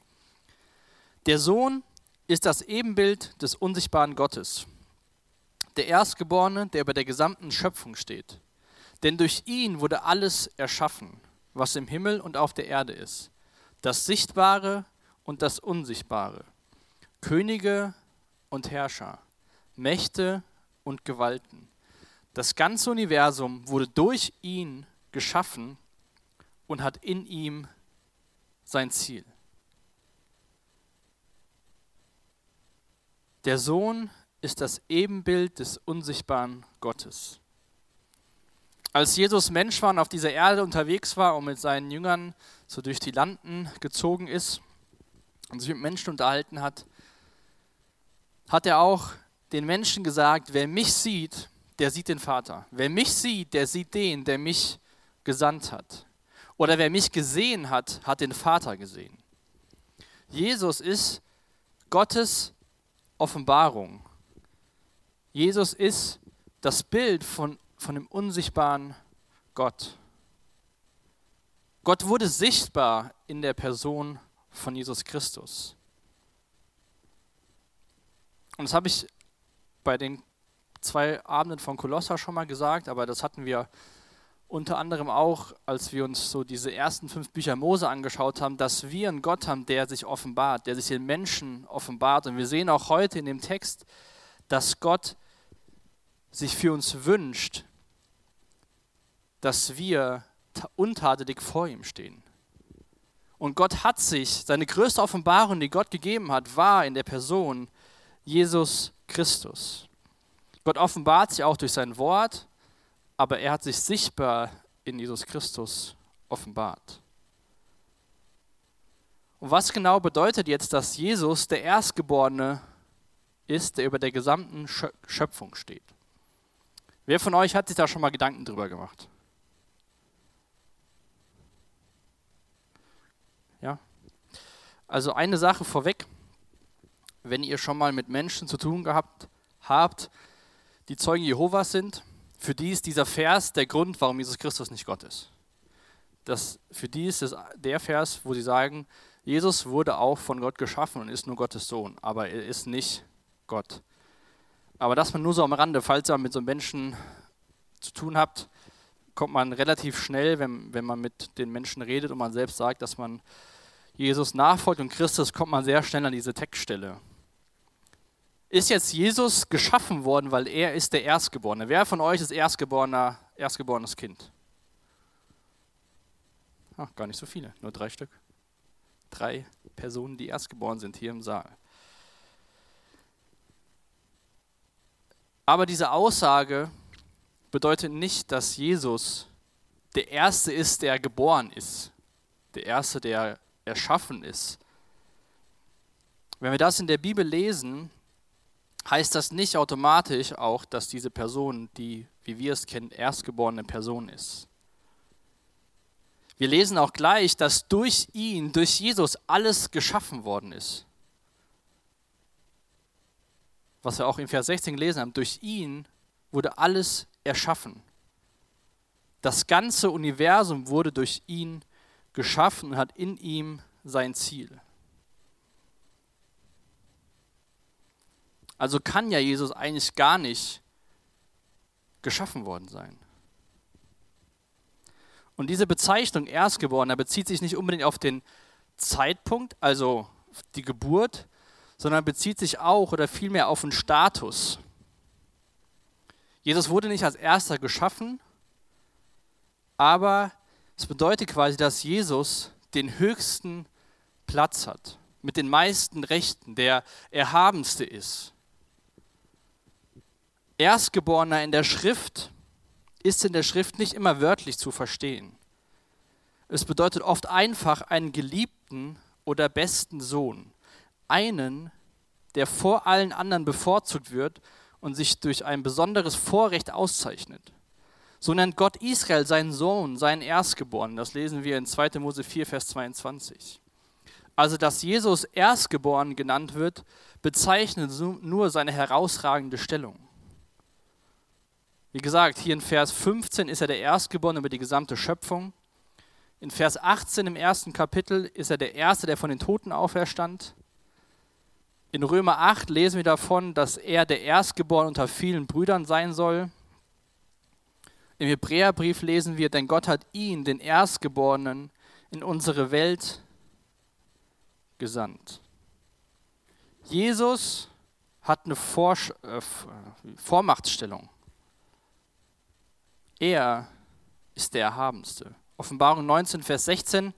Der 1.25 1.39
Sohn 1.39 1.81
ist 2.27 2.45
das 2.45 2.61
Ebenbild 2.61 3.41
des 3.41 3.55
unsichtbaren 3.55 4.15
Gottes, 4.15 4.67
der 5.75 5.87
Erstgeborene, 5.87 6.67
der 6.67 6.81
über 6.81 6.93
der 6.93 7.03
gesamten 7.03 7.49
Schöpfung 7.49 7.95
steht. 7.95 8.39
Denn 9.01 9.17
durch 9.17 9.41
ihn 9.47 9.79
wurde 9.79 10.03
alles 10.03 10.45
erschaffen, 10.57 11.19
was 11.55 11.75
im 11.75 11.87
Himmel 11.87 12.21
und 12.21 12.37
auf 12.37 12.53
der 12.53 12.67
Erde 12.67 12.93
ist, 12.93 13.31
das 13.81 14.05
Sichtbare 14.05 14.85
und 15.23 15.41
das 15.41 15.57
Unsichtbare, 15.57 16.45
Könige 17.21 17.95
und 18.49 18.69
Herrscher, 18.69 19.17
Mächte 19.75 20.43
und 20.83 21.05
Gewalten 21.05 21.66
das 22.37 22.53
ganze 22.53 22.91
Universum 22.91 23.67
wurde 23.67 23.87
durch 23.87 24.31
ihn 24.43 24.85
geschaffen 25.11 25.75
und 26.67 26.83
hat 26.83 26.97
in 26.97 27.25
ihm 27.25 27.67
sein 28.63 28.91
Ziel. 28.91 29.25
Der 33.45 33.57
Sohn 33.57 34.11
ist 34.41 34.61
das 34.61 34.83
Ebenbild 34.87 35.57
des 35.57 35.79
unsichtbaren 35.79 36.63
Gottes. 36.79 37.39
Als 38.93 39.15
Jesus 39.15 39.49
Mensch 39.49 39.81
war 39.81 39.89
und 39.89 39.97
auf 39.97 40.09
dieser 40.09 40.31
Erde 40.31 40.63
unterwegs 40.63 41.17
war 41.17 41.35
und 41.37 41.45
mit 41.45 41.57
seinen 41.57 41.89
Jüngern 41.89 42.35
so 42.67 42.83
durch 42.83 42.99
die 42.99 43.11
Landen 43.11 43.67
gezogen 43.79 44.27
ist 44.27 44.61
und 45.49 45.59
sich 45.59 45.69
mit 45.69 45.79
Menschen 45.79 46.11
unterhalten 46.11 46.61
hat, 46.61 46.85
hat 48.47 48.67
er 48.67 48.77
auch 48.77 49.13
den 49.53 49.65
Menschen 49.65 50.03
gesagt, 50.03 50.53
wer 50.53 50.67
mich 50.67 50.93
sieht, 50.93 51.49
der 51.79 51.91
sieht 51.91 52.07
den 52.07 52.19
Vater. 52.19 52.65
Wer 52.71 52.89
mich 52.89 53.13
sieht, 53.13 53.53
der 53.53 53.67
sieht 53.67 53.93
den, 53.93 54.23
der 54.23 54.37
mich 54.37 54.79
gesandt 55.23 55.71
hat. 55.71 56.07
Oder 56.57 56.77
wer 56.77 56.89
mich 56.89 57.11
gesehen 57.11 57.69
hat, 57.69 58.01
hat 58.03 58.21
den 58.21 58.33
Vater 58.33 58.77
gesehen. 58.77 59.17
Jesus 60.29 60.81
ist 60.81 61.21
Gottes 61.89 62.53
Offenbarung. 63.17 64.03
Jesus 65.31 65.73
ist 65.73 66.19
das 66.61 66.81
Bild 66.83 67.23
von, 67.23 67.59
von 67.77 67.95
dem 67.95 68.07
unsichtbaren 68.07 68.95
Gott. 69.53 69.97
Gott 71.83 72.05
wurde 72.05 72.27
sichtbar 72.27 73.13
in 73.27 73.41
der 73.41 73.53
Person 73.53 74.19
von 74.49 74.75
Jesus 74.75 75.03
Christus. 75.03 75.75
Und 78.57 78.65
das 78.65 78.73
habe 78.73 78.87
ich 78.87 79.07
bei 79.83 79.97
den 79.97 80.21
zwei 80.87 81.23
Abenden 81.25 81.59
von 81.59 81.77
Kolosser 81.77 82.17
schon 82.17 82.33
mal 82.33 82.45
gesagt, 82.45 82.89
aber 82.89 83.05
das 83.05 83.23
hatten 83.23 83.45
wir 83.45 83.69
unter 84.47 84.77
anderem 84.77 85.09
auch, 85.09 85.53
als 85.65 85.91
wir 85.91 86.05
uns 86.05 86.31
so 86.31 86.43
diese 86.43 86.73
ersten 86.73 87.09
fünf 87.09 87.29
Bücher 87.31 87.55
Mose 87.55 87.89
angeschaut 87.89 88.41
haben, 88.41 88.57
dass 88.57 88.89
wir 88.89 89.09
einen 89.09 89.21
Gott 89.21 89.47
haben, 89.47 89.65
der 89.65 89.87
sich 89.87 90.05
offenbart, 90.05 90.67
der 90.67 90.75
sich 90.75 90.87
den 90.87 91.05
Menschen 91.05 91.65
offenbart. 91.67 92.27
Und 92.27 92.37
wir 92.37 92.47
sehen 92.47 92.69
auch 92.69 92.89
heute 92.89 93.19
in 93.19 93.25
dem 93.25 93.41
Text, 93.41 93.85
dass 94.47 94.79
Gott 94.79 95.17
sich 96.31 96.55
für 96.55 96.71
uns 96.71 97.05
wünscht, 97.05 97.65
dass 99.41 99.77
wir 99.77 100.23
untadelig 100.75 101.41
vor 101.41 101.67
ihm 101.67 101.83
stehen. 101.83 102.23
Und 103.37 103.55
Gott 103.55 103.83
hat 103.83 103.99
sich, 103.99 104.29
seine 104.29 104.65
größte 104.65 105.01
Offenbarung, 105.01 105.59
die 105.59 105.69
Gott 105.69 105.91
gegeben 105.91 106.31
hat, 106.31 106.55
war 106.55 106.85
in 106.85 106.93
der 106.93 107.03
Person 107.03 107.67
Jesus 108.23 108.93
Christus. 109.07 109.86
Gott 110.67 110.77
offenbart 110.77 111.31
sich 111.31 111.45
auch 111.45 111.55
durch 111.55 111.71
sein 111.71 111.97
Wort, 111.97 112.45
aber 113.15 113.39
er 113.39 113.53
hat 113.53 113.63
sich 113.63 113.79
sichtbar 113.79 114.51
in 114.83 114.99
Jesus 114.99 115.25
Christus 115.25 115.95
offenbart. 116.27 117.01
Und 119.39 119.49
was 119.49 119.71
genau 119.71 120.01
bedeutet 120.01 120.49
jetzt, 120.49 120.73
dass 120.73 120.97
Jesus 120.97 121.47
der 121.47 121.63
Erstgeborene 121.63 122.61
ist, 123.47 123.77
der 123.77 123.85
über 123.85 123.97
der 123.97 124.11
gesamten 124.11 124.67
Schöpfung 124.67 125.55
steht? 125.55 125.85
Wer 127.05 127.21
von 127.21 127.33
euch 127.33 127.55
hat 127.55 127.69
sich 127.69 127.77
da 127.77 127.87
schon 127.87 128.01
mal 128.01 128.09
Gedanken 128.09 128.43
drüber 128.43 128.67
gemacht? 128.67 129.07
Ja? 133.61 133.79
Also 134.85 135.13
eine 135.13 135.37
Sache 135.37 135.63
vorweg, 135.63 136.05
wenn 137.23 137.43
ihr 137.43 137.57
schon 137.57 137.77
mal 137.77 137.93
mit 137.93 138.09
Menschen 138.09 138.49
zu 138.49 138.57
tun 138.57 138.83
gehabt 138.83 139.29
habt, 139.61 140.11
die 140.89 140.95
Zeugen 140.95 141.23
Jehovas 141.23 141.71
sind, 141.71 142.03
für 142.37 142.55
die 142.55 142.71
ist 142.71 142.85
dieser 142.85 143.05
Vers 143.05 143.53
der 143.53 143.65
Grund, 143.65 143.99
warum 143.99 144.19
Jesus 144.19 144.37
Christus 144.37 144.71
nicht 144.71 144.85
Gott 144.85 145.03
ist. 145.03 145.31
Das, 146.23 146.59
für 146.71 146.87
die 146.87 147.05
ist 147.05 147.21
es 147.21 147.35
der 147.55 147.79
Vers, 147.79 148.21
wo 148.23 148.33
sie 148.33 148.41
sagen, 148.41 148.85
Jesus 149.23 149.65
wurde 149.65 149.97
auch 149.97 150.17
von 150.17 150.39
Gott 150.39 150.57
geschaffen 150.57 151.01
und 151.01 151.09
ist 151.09 151.27
nur 151.27 151.35
Gottes 151.35 151.67
Sohn, 151.67 151.97
aber 152.01 152.29
er 152.29 152.45
ist 152.45 152.67
nicht 152.67 153.03
Gott. 153.47 153.81
Aber 154.77 154.95
das 154.95 155.13
man 155.13 155.21
nur 155.21 155.33
so 155.33 155.43
am 155.43 155.53
Rande, 155.53 155.81
falls 155.81 156.09
ihr 156.09 156.17
mit 156.17 156.33
so 156.33 156.41
Menschen 156.41 156.95
zu 157.79 157.91
tun 157.91 158.17
habt, 158.17 158.47
kommt 159.15 159.33
man 159.33 159.51
relativ 159.51 159.99
schnell, 159.99 160.37
wenn, 160.39 160.73
wenn 160.73 160.85
man 160.85 161.01
mit 161.01 161.37
den 161.37 161.51
Menschen 161.51 161.81
redet 161.81 162.11
und 162.11 162.19
man 162.19 162.31
selbst 162.31 162.57
sagt, 162.57 162.81
dass 162.81 162.97
man 162.97 163.21
Jesus 163.95 164.35
nachfolgt 164.35 164.79
und 164.79 164.89
Christus, 164.89 165.33
kommt 165.33 165.51
man 165.51 165.65
sehr 165.65 165.81
schnell 165.81 166.05
an 166.05 166.13
diese 166.13 166.33
Textstelle. 166.33 166.99
Ist 168.49 168.69
jetzt 168.69 168.93
Jesus 168.93 169.47
geschaffen 169.47 170.03
worden, 170.05 170.31
weil 170.31 170.47
er 170.47 170.73
ist 170.73 170.93
der 170.93 171.03
Erstgeborene? 171.03 171.67
Wer 171.67 171.85
von 171.85 171.99
euch 171.99 172.21
ist 172.21 172.31
Erstgeborener, 172.31 173.19
erstgeborenes 173.35 173.95
Kind? 173.95 174.31
Ach, 176.77 176.93
gar 176.95 177.07
nicht 177.07 177.17
so 177.17 177.25
viele, 177.25 177.53
nur 177.61 177.71
drei 177.71 177.89
Stück 177.89 178.09
drei 179.09 179.45
Personen, 179.75 180.17
die 180.17 180.27
erstgeboren 180.27 180.79
sind 180.79 180.97
hier 180.97 181.11
im 181.11 181.21
Saal. 181.21 181.49
Aber 185.45 185.65
diese 185.65 185.91
Aussage 185.91 186.69
bedeutet 187.51 187.91
nicht, 187.91 188.31
dass 188.31 188.57
Jesus 188.57 189.27
der 189.95 190.09
Erste 190.09 190.51
ist, 190.51 190.81
der 190.81 190.99
geboren 190.99 191.51
ist, 191.51 191.91
der 192.53 192.65
Erste, 192.65 192.99
der 192.99 193.39
erschaffen 193.65 194.23
ist. 194.23 194.59
Wenn 196.39 196.51
wir 196.51 196.57
das 196.57 196.79
in 196.79 196.87
der 196.87 196.97
Bibel 196.97 197.25
lesen, 197.25 197.89
heißt 198.89 199.15
das 199.15 199.31
nicht 199.31 199.57
automatisch 199.57 200.33
auch, 200.33 200.65
dass 200.65 200.87
diese 200.87 201.09
Person, 201.09 201.69
die, 201.77 202.07
wie 202.23 202.37
wir 202.37 202.53
es 202.53 202.65
kennen, 202.65 202.91
erstgeborene 202.91 203.63
Person 203.63 204.09
ist. 204.09 204.47
Wir 206.37 206.47
lesen 206.47 206.77
auch 206.77 206.93
gleich, 206.93 207.35
dass 207.35 207.67
durch 207.67 208.07
ihn, 208.13 208.51
durch 208.51 208.79
Jesus 208.79 209.17
alles 209.27 209.71
geschaffen 209.71 210.23
worden 210.23 210.51
ist. 210.51 210.85
Was 213.81 213.97
wir 213.97 214.07
auch 214.07 214.19
in 214.19 214.27
Vers 214.27 214.45
16 214.45 214.75
gelesen 214.75 215.01
haben, 215.01 215.13
durch 215.13 215.39
ihn 215.41 215.87
wurde 216.31 216.57
alles 216.57 217.07
erschaffen. 217.23 217.81
Das 219.21 219.47
ganze 219.47 219.89
Universum 219.89 220.67
wurde 220.67 220.91
durch 220.91 221.23
ihn 221.25 221.63
geschaffen 222.13 222.71
und 222.71 222.77
hat 222.77 222.91
in 222.95 223.17
ihm 223.17 223.61
sein 223.83 224.13
Ziel. 224.13 224.61
Also 228.57 228.79
kann 228.79 229.11
ja 229.11 229.19
Jesus 229.19 229.51
eigentlich 229.51 229.95
gar 229.95 230.17
nicht 230.17 230.61
geschaffen 232.01 232.45
worden 232.45 232.67
sein. 232.67 232.97
Und 235.35 235.49
diese 235.49 235.67
Bezeichnung 235.67 236.25
Erstgeborener 236.25 236.95
bezieht 236.95 237.27
sich 237.27 237.41
nicht 237.41 237.57
unbedingt 237.57 237.83
auf 237.83 237.99
den 237.99 238.23
Zeitpunkt, 238.77 239.55
also 239.59 240.07
die 240.55 240.63
Geburt, 240.63 241.27
sondern 241.77 242.03
bezieht 242.03 242.39
sich 242.39 242.59
auch 242.59 242.91
oder 242.91 243.07
vielmehr 243.07 243.47
auf 243.47 243.61
den 243.61 243.71
Status. 243.71 244.59
Jesus 246.41 246.69
wurde 246.69 246.87
nicht 246.87 247.03
als 247.03 247.15
Erster 247.15 247.59
geschaffen, 247.59 248.19
aber 249.77 250.31
es 250.75 250.87
bedeutet 250.87 251.29
quasi, 251.29 251.57
dass 251.57 251.83
Jesus 251.83 252.51
den 252.73 252.97
höchsten 252.97 253.67
Platz 254.25 254.65
hat, 254.65 254.97
mit 255.21 255.37
den 255.37 255.49
meisten 255.49 256.03
Rechten, 256.03 256.55
der 256.55 256.83
erhabenste 257.11 257.83
ist. 257.83 258.33
Erstgeborener 260.57 261.43
in 261.43 261.51
der 261.51 261.63
Schrift 261.63 262.31
ist 263.03 263.23
in 263.23 263.33
der 263.33 263.43
Schrift 263.43 263.77
nicht 263.77 263.93
immer 263.93 264.21
wörtlich 264.21 264.57
zu 264.57 264.71
verstehen. 264.71 265.35
Es 266.49 266.65
bedeutet 266.65 267.03
oft 267.03 267.27
einfach 267.27 267.81
einen 267.81 268.11
geliebten 268.11 268.97
oder 269.23 269.49
besten 269.49 270.01
Sohn, 270.01 270.51
einen, 271.07 271.71
der 272.35 272.47
vor 272.47 272.87
allen 272.87 273.11
anderen 273.11 273.45
bevorzugt 273.45 274.11
wird 274.11 274.41
und 274.79 274.95
sich 274.95 275.19
durch 275.19 275.45
ein 275.45 275.61
besonderes 275.61 276.15
Vorrecht 276.15 276.73
auszeichnet. 276.73 277.51
So 278.19 278.33
nennt 278.33 278.55
Gott 278.55 278.77
Israel 278.77 279.27
seinen 279.27 279.53
Sohn, 279.53 279.97
seinen 279.97 280.23
Erstgeborenen. 280.23 280.97
Das 280.97 281.13
lesen 281.13 281.43
wir 281.43 281.57
in 281.57 281.67
2. 281.67 281.99
Mose 281.99 282.23
4, 282.23 282.47
Vers 282.47 282.67
22. 282.67 283.61
Also, 284.35 284.57
dass 284.57 284.81
Jesus 284.81 285.23
Erstgeboren 285.23 286.15
genannt 286.15 286.55
wird, 286.55 286.83
bezeichnet 287.21 287.91
nur 288.21 288.49
seine 288.49 288.71
herausragende 288.71 289.57
Stellung. 289.57 290.06
Wie 291.93 291.99
gesagt, 291.99 292.37
hier 292.37 292.53
in 292.53 292.61
Vers 292.61 292.91
15 292.91 293.47
ist 293.47 293.61
er 293.61 293.67
der 293.67 293.79
Erstgeborene 293.79 294.39
über 294.39 294.49
die 294.49 294.59
gesamte 294.59 294.97
Schöpfung. 294.97 295.53
In 296.39 296.51
Vers 296.51 296.77
18 296.77 297.27
im 297.27 297.35
ersten 297.35 297.71
Kapitel 297.71 298.25
ist 298.33 298.51
er 298.51 298.57
der 298.57 298.75
Erste, 298.75 299.07
der 299.07 299.17
von 299.17 299.29
den 299.29 299.39
Toten 299.39 299.71
auferstand. 299.71 300.53
In 301.91 302.03
Römer 302.03 302.39
8 302.39 302.69
lesen 302.69 302.97
wir 302.97 303.03
davon, 303.03 303.53
dass 303.53 303.77
er 303.77 304.05
der 304.05 304.21
Erstgeborene 304.21 304.89
unter 304.89 305.07
vielen 305.07 305.47
Brüdern 305.47 305.85
sein 305.85 306.13
soll. 306.13 306.51
Im 308.19 308.27
Hebräerbrief 308.27 309.01
lesen 309.01 309.37
wir, 309.37 309.49
denn 309.49 309.67
Gott 309.67 309.87
hat 309.87 310.05
ihn, 310.11 310.43
den 310.43 310.59
Erstgeborenen, 310.59 311.71
in 312.11 312.23
unsere 312.23 312.71
Welt 312.71 313.21
gesandt. 314.77 315.41
Jesus 316.83 317.69
hat 318.21 318.45
eine 318.45 318.55
Vor 318.55 318.95
äh, 319.23 319.41
Vormachtstellung. 320.17 321.09
Er 323.19 323.67
ist 324.35 324.53
der 324.53 324.63
Erhabenste. 324.63 325.33
Offenbarung 325.57 326.05
19, 326.05 326.43
Vers 326.43 326.65
16, 326.65 327.13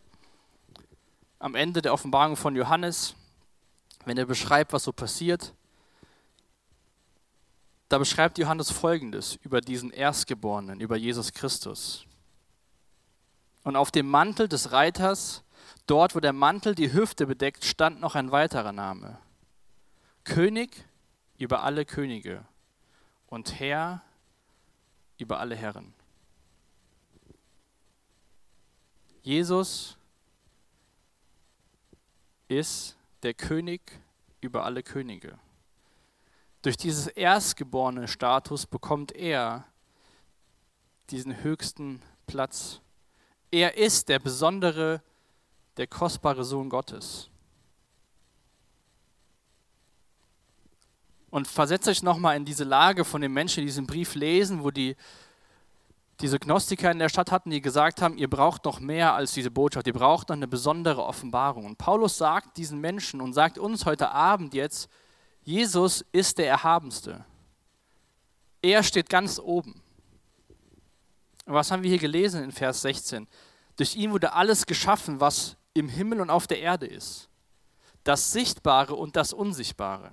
am 1.40 1.56
Ende 1.56 1.82
der 1.82 1.94
Offenbarung 1.94 2.38
von 2.38 2.56
Johannes, 2.56 3.16
wenn 4.06 4.18
er 4.18 4.26
beschreibt, 4.26 4.72
was 4.72 4.84
so 4.84 4.94
passiert, 4.94 5.54
da 7.90 7.98
beschreibt 7.98 8.38
Johannes 8.38 8.72
Folgendes 8.72 9.38
über 9.42 9.62
diesen 9.62 9.92
Erstgeborenen, 9.92 10.80
über 10.80 10.96
Jesus 10.96 11.34
Christus. 11.34 12.06
Und 13.64 13.76
auf 13.76 13.92
dem 13.92 14.08
Mantel 14.08 14.48
des 14.48 14.72
Reiters, 14.72 15.44
dort 15.86 16.16
wo 16.16 16.20
der 16.20 16.34
Mantel 16.34 16.76
die 16.76 16.94
Hüfte 16.94 17.28
bedeckt, 17.28 17.66
stand 17.66 18.00
noch 18.00 18.16
ein 18.16 18.32
weiterer 18.32 18.72
Name. 18.72 19.18
König 20.24 20.86
über 21.38 21.64
alle 21.64 21.84
Könige 21.84 22.46
und 23.28 23.60
Herr 23.60 24.02
über 25.20 25.40
alle 25.40 25.56
Herren. 25.56 25.94
Jesus 29.22 29.98
ist 32.48 32.98
der 33.22 33.34
König 33.34 33.82
über 34.42 34.64
alle 34.66 34.82
Könige. 34.82 35.38
Durch 36.62 36.78
dieses 36.78 37.08
erstgeborene 37.08 38.08
Status 38.08 38.66
bekommt 38.66 39.12
er 39.12 39.66
diesen 41.10 41.44
höchsten 41.44 42.02
Platz. 42.28 42.82
Er 43.52 43.78
ist 43.78 44.10
der 44.10 44.20
besondere, 44.20 45.02
der 45.78 45.88
kostbare 45.88 46.44
Sohn 46.44 46.70
Gottes. 46.70 47.30
Und 51.30 51.48
versetzt 51.48 51.88
euch 51.88 52.02
nochmal 52.02 52.38
in 52.38 52.46
diese 52.46 52.64
Lage 52.64 53.06
von 53.06 53.22
den 53.22 53.34
Menschen, 53.34 53.62
die 53.62 53.68
diesen 53.68 53.88
Brief 53.88 54.16
lesen, 54.16 54.64
wo 54.64 54.72
die 54.72 54.96
diese 56.22 56.40
Gnostiker 56.40 56.92
in 56.92 57.00
der 57.00 57.08
Stadt 57.08 57.32
hatten, 57.32 57.50
die 57.50 57.62
gesagt 57.62 58.02
haben, 58.02 58.18
ihr 58.18 58.30
braucht 58.30 58.66
noch 58.66 58.80
mehr 58.80 59.14
als 59.14 59.32
diese 59.34 59.52
Botschaft, 59.52 59.88
ihr 59.88 59.94
braucht 59.94 60.30
noch 60.30 60.36
eine 60.36 60.48
besondere 60.48 61.04
Offenbarung. 61.04 61.66
Und 61.66 61.78
Paulus 61.78 62.18
sagt 62.18 62.58
diesen 62.58 62.82
Menschen 62.82 63.22
und 63.22 63.34
sagt 63.34 63.58
uns 63.58 63.86
heute 63.86 64.12
Abend 64.12 64.54
jetzt, 64.54 64.90
Jesus 65.44 66.04
ist 66.12 66.38
der 66.38 66.48
Erhabenste. 66.48 67.24
Er 68.62 68.84
steht 68.84 69.10
ganz 69.10 69.40
oben. 69.40 69.82
Und 71.46 71.54
was 71.54 71.72
haben 71.72 71.84
wir 71.84 71.90
hier 71.90 72.00
gelesen 72.00 72.44
in 72.44 72.52
Vers 72.52 72.82
16? 72.82 73.28
Durch 73.78 73.96
ihn 73.96 74.12
wurde 74.12 74.34
alles 74.34 74.66
geschaffen, 74.66 75.22
was 75.22 75.56
im 75.74 75.88
Himmel 75.88 76.20
und 76.20 76.30
auf 76.30 76.48
der 76.48 76.60
Erde 76.60 76.86
ist. 76.86 77.30
Das 78.04 78.34
Sichtbare 78.34 78.96
und 78.96 79.16
das 79.16 79.32
Unsichtbare. 79.32 80.12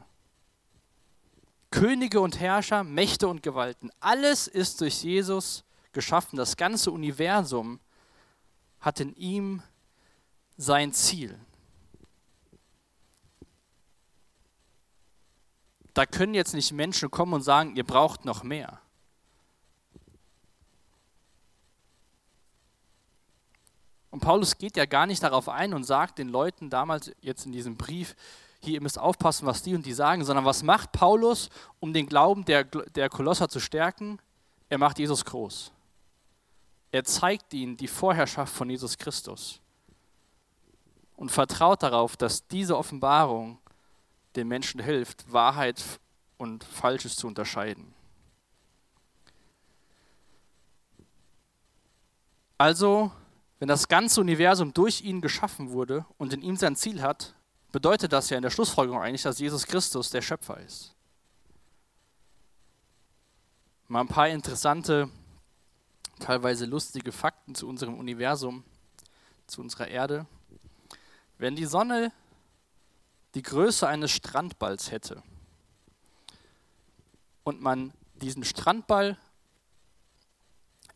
Könige 1.78 2.23
und 2.23 2.40
Herrscher, 2.40 2.85
Mächte 2.85 3.28
und 3.28 3.42
Gewalten. 3.42 3.90
Alles 4.00 4.47
ist 4.49 4.80
durch 4.80 5.04
Jesus 5.04 5.62
geschaffen. 5.92 6.38
Das 6.38 6.56
ganze 6.56 6.90
Universum 6.90 7.80
hat 8.80 8.99
in 8.99 9.14
ihm 9.14 9.62
sein 10.56 10.95
Ziel. 10.95 11.38
Da 15.92 16.06
können 16.06 16.33
jetzt 16.33 16.54
nicht 16.54 16.73
Menschen 16.73 17.11
kommen 17.11 17.35
und 17.35 17.42
sagen, 17.42 17.76
ihr 17.76 17.85
braucht 17.85 18.25
noch 18.25 18.42
mehr. 18.42 18.80
Und 24.09 24.21
Paulus 24.21 24.56
geht 24.56 24.78
ja 24.78 24.87
gar 24.87 25.06
nicht 25.06 25.23
darauf 25.23 25.50
ein 25.50 25.75
und 25.75 25.85
sagt 25.85 26.21
den 26.21 26.30
Leuten 26.30 26.71
damals 26.71 27.12
jetzt 27.21 27.45
in 27.45 27.52
diesem 27.52 27.76
Brief, 27.76 28.16
hier, 28.62 28.75
ihr 28.75 28.82
müsst 28.82 28.98
aufpassen, 28.98 29.46
was 29.46 29.62
die 29.62 29.75
und 29.75 29.86
die 29.86 29.92
sagen, 29.92 30.25
sondern 30.25 30.44
was 30.44 30.62
macht 30.62 30.92
Paulus, 30.92 31.48
um 31.80 31.92
den 31.92 32.06
Glauben 32.06 32.44
der, 32.44 32.64
der 32.64 33.08
Kolosser 33.08 33.48
zu 33.48 33.60
stärken? 33.60 34.18
Er 34.68 34.78
macht 34.78 34.98
Jesus 34.98 35.25
groß. 35.25 35.72
Er 36.90 37.04
zeigt 37.04 37.52
ihnen 37.54 37.76
die 37.76 37.88
Vorherrschaft 37.88 38.54
von 38.54 38.70
Jesus 38.70 38.96
Christus 38.96 39.60
und 41.16 41.30
vertraut 41.30 41.82
darauf, 41.82 42.16
dass 42.16 42.46
diese 42.46 42.76
Offenbarung 42.76 43.58
den 44.34 44.48
Menschen 44.48 44.80
hilft, 44.80 45.32
Wahrheit 45.32 45.82
und 46.36 46.64
Falsches 46.64 47.16
zu 47.16 47.26
unterscheiden. 47.26 47.94
Also, 52.58 53.12
wenn 53.58 53.68
das 53.68 53.88
ganze 53.88 54.20
Universum 54.20 54.72
durch 54.72 55.02
ihn 55.02 55.20
geschaffen 55.20 55.70
wurde 55.70 56.04
und 56.18 56.32
in 56.32 56.42
ihm 56.42 56.56
sein 56.56 56.76
Ziel 56.76 57.02
hat, 57.02 57.34
bedeutet 57.76 58.11
das 58.11 58.30
ja 58.30 58.38
in 58.38 58.42
der 58.42 58.49
Schlussfolgerung 58.49 59.02
eigentlich, 59.02 59.21
dass 59.21 59.38
Jesus 59.38 59.66
Christus 59.66 60.09
der 60.09 60.23
Schöpfer 60.23 60.59
ist. 60.61 60.95
Mal 63.87 64.00
ein 64.00 64.09
paar 64.09 64.30
interessante, 64.30 65.11
teilweise 66.18 66.64
lustige 66.64 67.12
Fakten 67.12 67.54
zu 67.54 67.68
unserem 67.68 67.99
Universum, 67.99 68.64
zu 69.47 69.61
unserer 69.61 69.88
Erde. 69.88 70.25
Wenn 71.37 71.54
die 71.54 71.66
Sonne 71.66 72.12
die 73.35 73.42
Größe 73.42 73.87
eines 73.87 74.11
Strandballs 74.11 74.90
hätte 74.90 75.23
und 77.45 77.61
man 77.61 77.92
diesen 78.14 78.45
Strandball 78.45 79.18